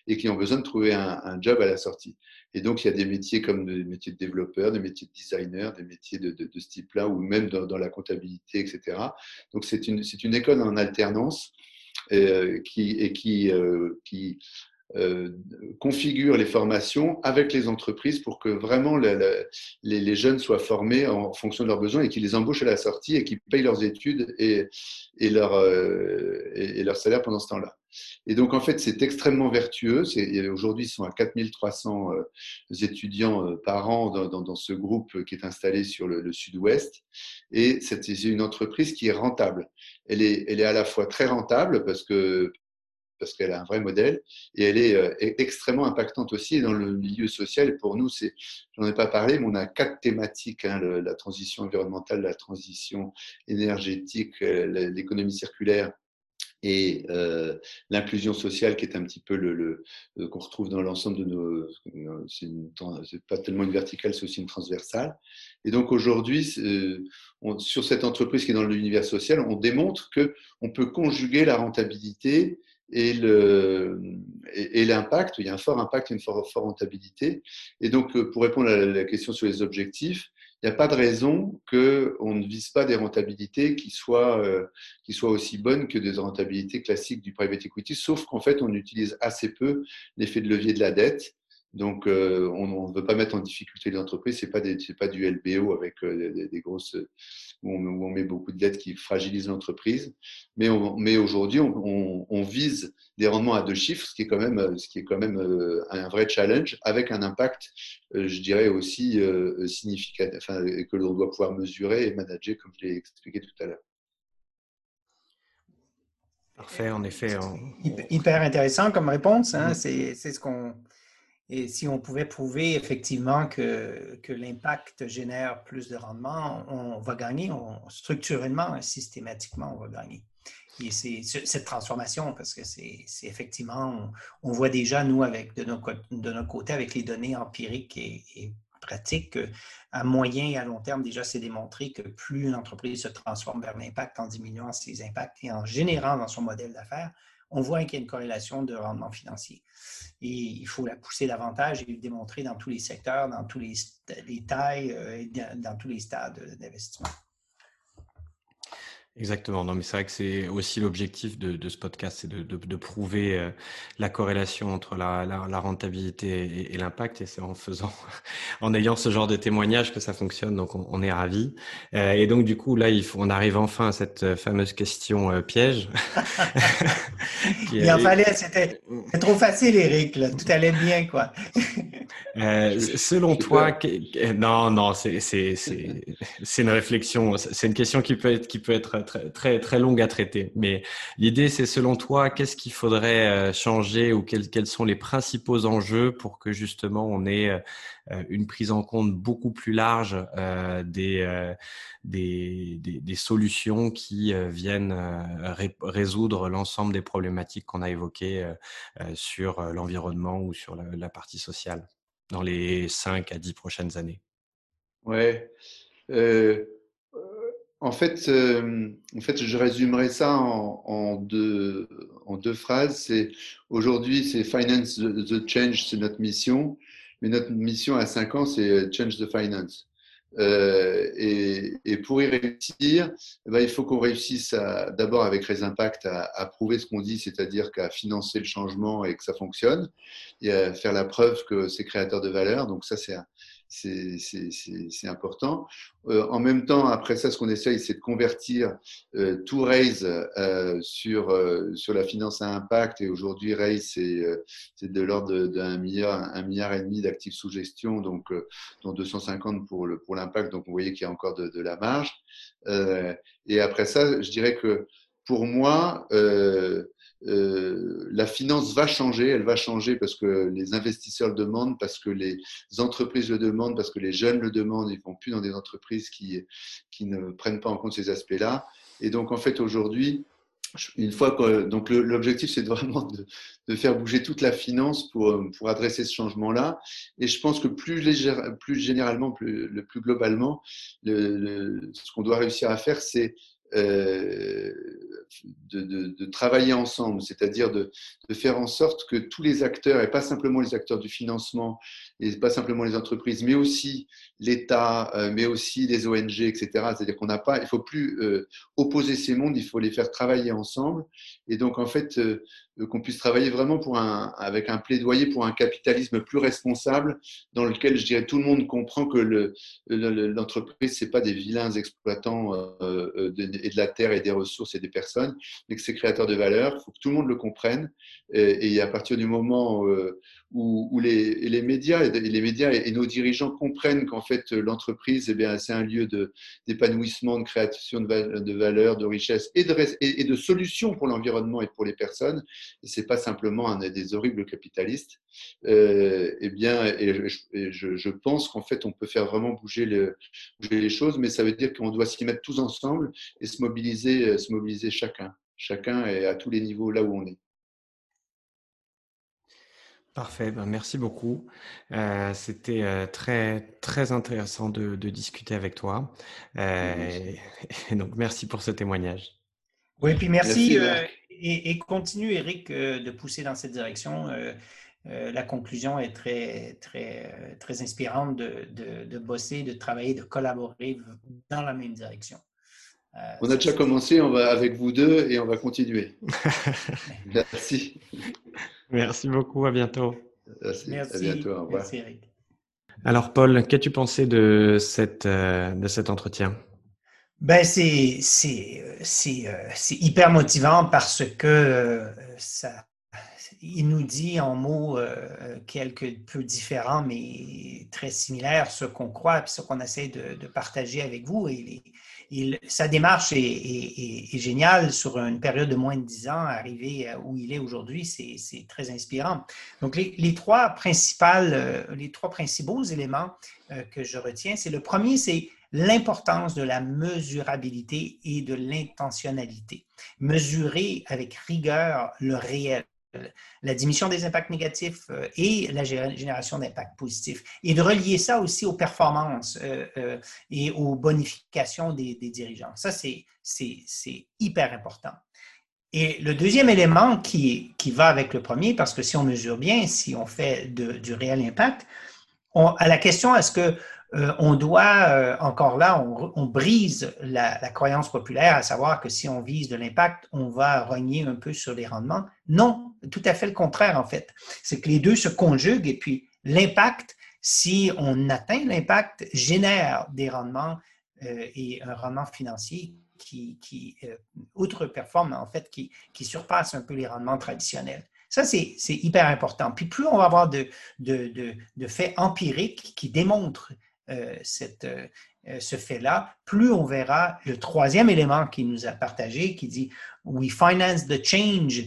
[0.07, 2.15] et qui ont besoin de trouver un, job à la sortie.
[2.53, 5.11] Et donc, il y a des métiers comme des métiers de développeur, des métiers de
[5.11, 8.97] designer, des métiers de, ce type-là, ou même dans, la comptabilité, etc.
[9.53, 11.51] Donc, c'est une, une école en alternance
[12.11, 14.39] euh, qui, et qui, euh, qui
[14.95, 15.29] euh,
[15.79, 21.63] configure les formations avec les entreprises pour que vraiment les, jeunes soient formés en fonction
[21.63, 24.35] de leurs besoins et qu'ils les embauchent à la sortie et qu'ils payent leurs études
[24.37, 24.69] et,
[25.21, 27.75] euh, leur salaire pendant ce temps-là.
[28.27, 30.03] Et donc, en fait, c'est extrêmement vertueux.
[30.51, 32.23] Aujourd'hui, ils sont à 4300 euh,
[32.81, 37.03] étudiants par an dans, ce groupe qui est installé sur le, sud-ouest.
[37.51, 39.67] Et c'est une entreprise qui est rentable.
[40.07, 42.53] Elle est à la fois très rentable parce que
[43.25, 44.21] parce qu'elle a un vrai modèle
[44.53, 47.77] et elle est euh, e-, extrêmement impactante aussi dans le milieu social.
[47.77, 48.35] Pour nous, c'est,
[48.77, 53.13] j'en ai pas parlé, mais on a quatre thématiques hein, la transition environnementale, la transition
[53.47, 55.91] énergétique, euh, l'économie circulaire
[56.63, 57.57] et euh,
[57.89, 59.83] l'inclusion sociale qui est un petit peu le,
[60.29, 61.67] qu'on retrouve dans l'ensemble de nos
[62.27, 65.15] c'est pas tellement une verticale c'est aussi une transversale
[65.63, 66.43] et donc aujourd'hui
[67.59, 71.57] sur cette entreprise qui est dans l'univers social on démontre que on peut conjuguer la
[71.57, 72.59] rentabilité
[72.91, 77.41] et l'impact, il y a un fort impact, une forte, rentabilité.
[77.81, 80.31] Et donc, euh, pour répondre à la question sur les objectifs,
[80.63, 84.65] il n'y a pas de raison qu'on ne vise pas des rentabilités qui soient, euh,
[85.03, 88.73] qui soient aussi bonnes que des rentabilités classiques du private equity, sauf qu'en fait, on
[88.73, 89.83] utilise assez peu
[90.17, 91.35] l'effet de levier de la dette.
[91.75, 94.39] Donc, euh, on ne veut pas mettre en difficulté l'entreprise.
[94.39, 96.95] Ce n'est pas, pas, du LBO avec des, grosses
[97.63, 100.13] où on, met beaucoup de dettes qui fragilisent l'entreprise.
[100.55, 104.77] Mais, mais aujourd'hui, on, vise des rendements à deux chiffres, ce qui est quand même,
[104.77, 107.69] ce qui est quand même euh, un vrai challenge, avec un impact,
[108.15, 112.71] euh, je dirais aussi euh, significatif, enfin, que l'on doit pouvoir mesurer et manager, comme
[112.79, 113.83] je l'ai expliqué tout à l'heure.
[116.55, 117.37] Parfait, en effet.
[118.09, 119.53] Hyper intéressant comme réponse.
[119.55, 119.71] Hein?
[119.71, 119.73] Mm.
[119.73, 120.73] C'est ce qu'on
[121.49, 127.15] et si on pouvait prouver effectivement que, que l'impact génère plus de rendement, on va
[127.15, 130.23] gagner, on, structurellement, systématiquement, on va gagner.
[130.83, 134.11] Et c'est cette transformation, parce que c'est effectivement,
[134.43, 135.79] on, voit déjà, nous, avec de, nos,
[136.11, 139.39] de notre côté, avec les données empiriques et, et pratiques,
[139.91, 143.61] à moyen et à long terme, déjà, c'est démontré que plus une entreprise se transforme
[143.61, 147.11] vers l'impact en diminuant ses impacts et en générant dans son modèle d'affaires,
[147.49, 149.63] on voit qu'il y a une corrélation de rendement financier.
[150.21, 153.59] Et il faut la pousser davantage et le démontrer dans tous les secteurs, dans tous
[153.59, 153.73] les,
[154.27, 155.25] les tailles, euh,
[155.55, 157.09] dans tous les stades d'investissement.
[159.17, 159.63] Exactement.
[159.63, 163.49] Non, mais c'est vrai que c'est aussi l'objectif de, ce podcast, c'est de, prouver euh,
[163.97, 165.23] la corrélation entre la,
[165.59, 167.21] rentabilité et, l'impact.
[167.21, 167.93] Et c'est en faisant,
[168.61, 170.57] en ayant ce genre de témoignage que ça fonctionne.
[170.57, 171.55] Donc, on, est ravis.
[171.93, 174.73] Euh, et donc, du coup, là, il faut, on arrive enfin à cette euh, fameuse
[174.73, 175.87] question piège.
[177.71, 178.33] il en fallait.
[178.33, 178.81] C'était
[179.21, 180.13] trop facile, Eric.
[180.13, 181.31] Tout allait bien, quoi.
[182.35, 183.79] selon toi,
[184.35, 187.37] non, non, c'est c'est une réflexion.
[187.37, 190.51] C'est une question qui peut être qui peut être très, très, longue à traiter.
[190.55, 190.83] Mais
[191.17, 196.11] l'idée, c'est selon toi, qu'est-ce qu'il faudrait euh, changer ou quels, sont les principaux enjeux
[196.11, 197.63] pour que justement on ait
[198.11, 201.55] euh, une prise en compte beaucoup plus large euh, des,
[202.03, 204.93] des, solutions qui viennent
[205.81, 208.53] résoudre l'ensemble des problématiques qu'on a évoquées
[209.13, 211.87] sur l'environnement ou sur la, partie sociale
[212.29, 214.21] dans les 5 à 10 prochaines années.
[215.03, 215.49] Ouais.
[217.81, 221.87] En fait, euh, en fait, je résumerai ça en, deux,
[222.53, 222.97] phrases.
[222.97, 223.31] C'est
[223.69, 226.77] aujourd'hui, c'est finance the, change, c'est notre mission,
[227.21, 229.87] mais notre mission à cinq ans, c'est change the finance.
[230.37, 233.11] Euh, et, pour y réussir,
[233.45, 234.53] eh ben, il faut qu'on réussisse
[234.97, 239.05] d'abord avec les impacts à, à prouver ce qu'on dit, c'est-à-dire qu'à financer le changement
[239.05, 239.89] et que ça fonctionne,
[240.41, 242.67] et à faire la preuve que c'est créateur de valeur.
[242.67, 243.15] Donc ça, c'est
[243.67, 245.67] c'est important.
[246.07, 248.77] Euh, en même temps, après ça, ce qu'on essaye, c'est de convertir
[249.15, 250.05] euh, tout Raise
[250.37, 251.33] euh, sur,
[251.75, 253.01] sur la finance à impact.
[253.01, 258.01] Et aujourd'hui, Raise, c'est de l'ordre d'un milliard, un milliard et demi d'actifs sous gestion,
[258.01, 258.25] donc
[258.83, 260.51] dont 250 pour l'impact.
[260.51, 262.11] donc, vous voyez qu'il y a encore de, de la marge.
[263.47, 264.87] et après ça, je dirais que
[265.25, 266.85] pour moi, euh,
[267.25, 272.09] la finance va changer, elle va changer parce que les investisseurs le demandent, parce que
[272.09, 272.37] les
[272.77, 274.91] entreprises le demandent, parce que les jeunes le demandent.
[274.91, 276.45] Ils ne vont plus dans des entreprises qui,
[276.91, 278.65] qui ne prennent pas en compte ces aspects-là.
[279.01, 280.25] Et donc, en fait, aujourd'hui,
[280.97, 283.07] une fois que, donc l'objectif c'est vraiment
[283.67, 286.79] de, faire bouger toute la finance pour, pour adresser ce changement-là.
[287.17, 288.01] Et je pense que plus,
[288.59, 290.61] plus généralement, plus, le plus globalement,
[291.03, 293.35] le, ce qu'on doit réussir à faire, c'est
[295.71, 297.91] de, travailler ensemble, c'est-à-dire de,
[298.33, 301.79] faire en sorte que tous les acteurs, et pas simplement les acteurs du financement,
[302.19, 304.07] et pas simplement les entreprises, mais aussi
[304.39, 306.69] l'État, euh, mais aussi les ONG, etc.
[306.73, 308.47] C'est-à-dire qu'on n'a pas, il faut plus euh,
[308.77, 311.05] opposer ces mondes, il faut les faire travailler ensemble.
[311.47, 312.43] Et donc, en fait, euh,
[312.89, 317.19] qu'on puisse travailler vraiment pour un, avec un plaidoyer pour un capitalisme plus responsable,
[317.53, 319.53] dans lequel, je dirais, tout le monde comprend que
[319.87, 322.51] l'entreprise, le, c'est pas des vilains exploitants
[323.63, 325.35] et de la terre et des ressources et des personnes,
[325.67, 326.75] mais que c'est créateur de valeur.
[326.75, 327.91] Il faut que tout le monde le comprenne.
[328.33, 329.83] Et, à partir du moment
[330.51, 335.57] où, les, médias et les médias et, nos dirigeants comprennent qu'en fait l'entreprise, eh bien,
[335.57, 336.07] c'est un lieu
[336.67, 341.85] d'épanouissement, de, création de, valeur, de richesse et de, et, solutions pour l'environnement et pour
[341.85, 342.43] les personnes.
[342.83, 345.19] Et c'est pas simplement un des horribles capitalistes.
[345.65, 349.85] Euh, eh bien, je, pense qu'en fait, on peut faire vraiment bouger,
[350.59, 353.11] bouger les choses, mais ça veut dire qu'on doit s'y mettre tous ensemble
[353.45, 357.37] se mobiliser, se mobiliser chacun, chacun et à tous les niveaux là où on est.
[360.15, 361.45] Parfait, ben merci beaucoup.
[361.91, 366.13] Euh, c'était euh, très très intéressant de, discuter avec toi.
[366.57, 367.33] Euh,
[367.91, 369.27] et donc merci pour ce témoignage.
[370.01, 370.79] Oui, puis merci,
[371.29, 374.29] et, continue Eric de pousser dans cette direction.
[375.03, 380.97] la conclusion est très très très inspirante de, de, de, bosser, de travailler, de collaborer
[381.49, 382.39] dans la même direction.
[383.41, 386.15] On a déjà commencé, on va avec vous deux et on va continuer.
[387.33, 387.99] merci.
[388.89, 390.15] Merci beaucoup, à bientôt.
[390.61, 391.81] Merci, à bientôt, au revoir.
[391.81, 392.31] Merci Eric.
[393.03, 396.57] Alors Paul, qu'as-tu pensé de, cette, euh, de cet entretien?
[397.41, 402.87] Ben, c'est, c'est, c'est, euh, c'est hyper motivant parce que euh, ça,
[403.61, 404.97] il nous dit en mots
[405.65, 410.47] quelque peu différents, mais très similaires, ce qu'on croit et ce qu'on essaie de, de,
[410.47, 411.47] partager avec vous.
[411.47, 411.83] Et les,
[412.67, 417.53] sa démarche est, géniale sur une période de moins de dix ans, arriver où il
[417.53, 419.45] est aujourd'hui, c'est très inspirant.
[419.81, 423.31] Donc, les, trois principales, euh, les trois principaux éléments
[423.71, 429.85] euh, que je retiens, c'est le premier, c'est l'importance de la mesurabilité et de l'intentionnalité.
[430.19, 432.85] Mesurer avec rigueur le réel
[433.61, 437.43] la diminution des impacts négatifs euh, et la génération d'impacts positifs.
[437.63, 440.17] Et de relier ça aussi aux performances euh, euh,
[440.49, 442.75] et aux bonifications des, dirigeants.
[442.75, 445.13] Ça, c'est hyper important.
[445.93, 449.57] Et le deuxième élément qui, qui va avec le premier, parce que si on mesure
[449.57, 451.85] bien, si on fait du réel impact,
[452.55, 453.77] à la question est-ce que
[454.39, 456.01] on doit, encore là,
[456.35, 460.85] on, brise la, croyance populaire à savoir que si on vise de l'impact, on va
[460.85, 462.25] rogner un peu sur les rendements.
[462.47, 464.33] Non, tout à fait le contraire, en fait.
[464.63, 470.29] C'est que les deux se conjuguent et puis l'impact, si on atteint l'impact, génère des
[470.29, 470.77] rendements
[471.23, 474.15] euh, et un rendement financier qui, qui euh,
[474.55, 475.91] outreperforme, en fait, qui,
[476.21, 478.07] surpasse un peu les rendements traditionnels.
[478.29, 479.71] Ça, c'est hyper important.
[479.71, 480.67] Puis plus on va avoir de,
[481.87, 483.71] faits empiriques qui démontrent
[484.09, 484.87] euh, cette,
[485.59, 489.91] ce fait-là, plus on verra le troisième élément qu'il nous a partagé qui dit
[490.23, 491.83] We finance the change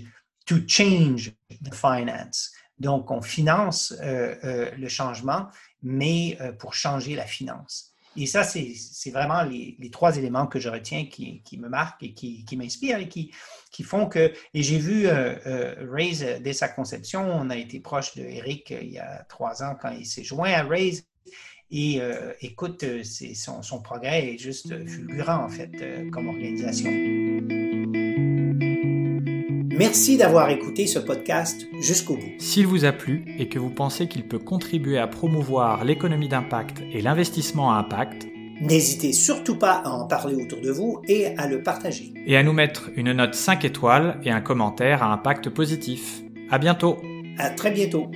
[0.46, 2.52] to change the finance.
[2.78, 5.48] Donc, on finance euh, euh, le changement,
[5.82, 7.92] mais euh, pour changer la finance.
[8.16, 12.56] Et ça, c'est vraiment les, trois éléments que je retiens qui, me marquent et qui,
[12.56, 13.32] m'inspirent et qui,
[13.70, 14.32] qui, font que...
[14.54, 18.98] Et j'ai vu Raise dès sa conception, on a été proche de Eric il y
[18.98, 21.04] a trois ans quand il s'est joint à Raise.
[21.70, 22.00] Et
[22.40, 22.84] écoute,
[23.34, 26.90] son, son, progrès est juste fulgurant, en fait, comme organisation.
[29.78, 32.32] Merci d'avoir écouté ce podcast jusqu'au bout.
[32.40, 36.82] S'il vous a plu et que vous pensez qu'il peut contribuer à promouvoir l'économie d'impact
[36.92, 38.26] et l'investissement à impact,
[38.60, 42.12] n'hésitez surtout pas à en parler autour de vous et à le partager.
[42.26, 46.22] Et à nous mettre une note 5 étoiles et un commentaire à impact positif.
[46.50, 46.96] À bientôt.
[47.38, 48.10] À très bientôt.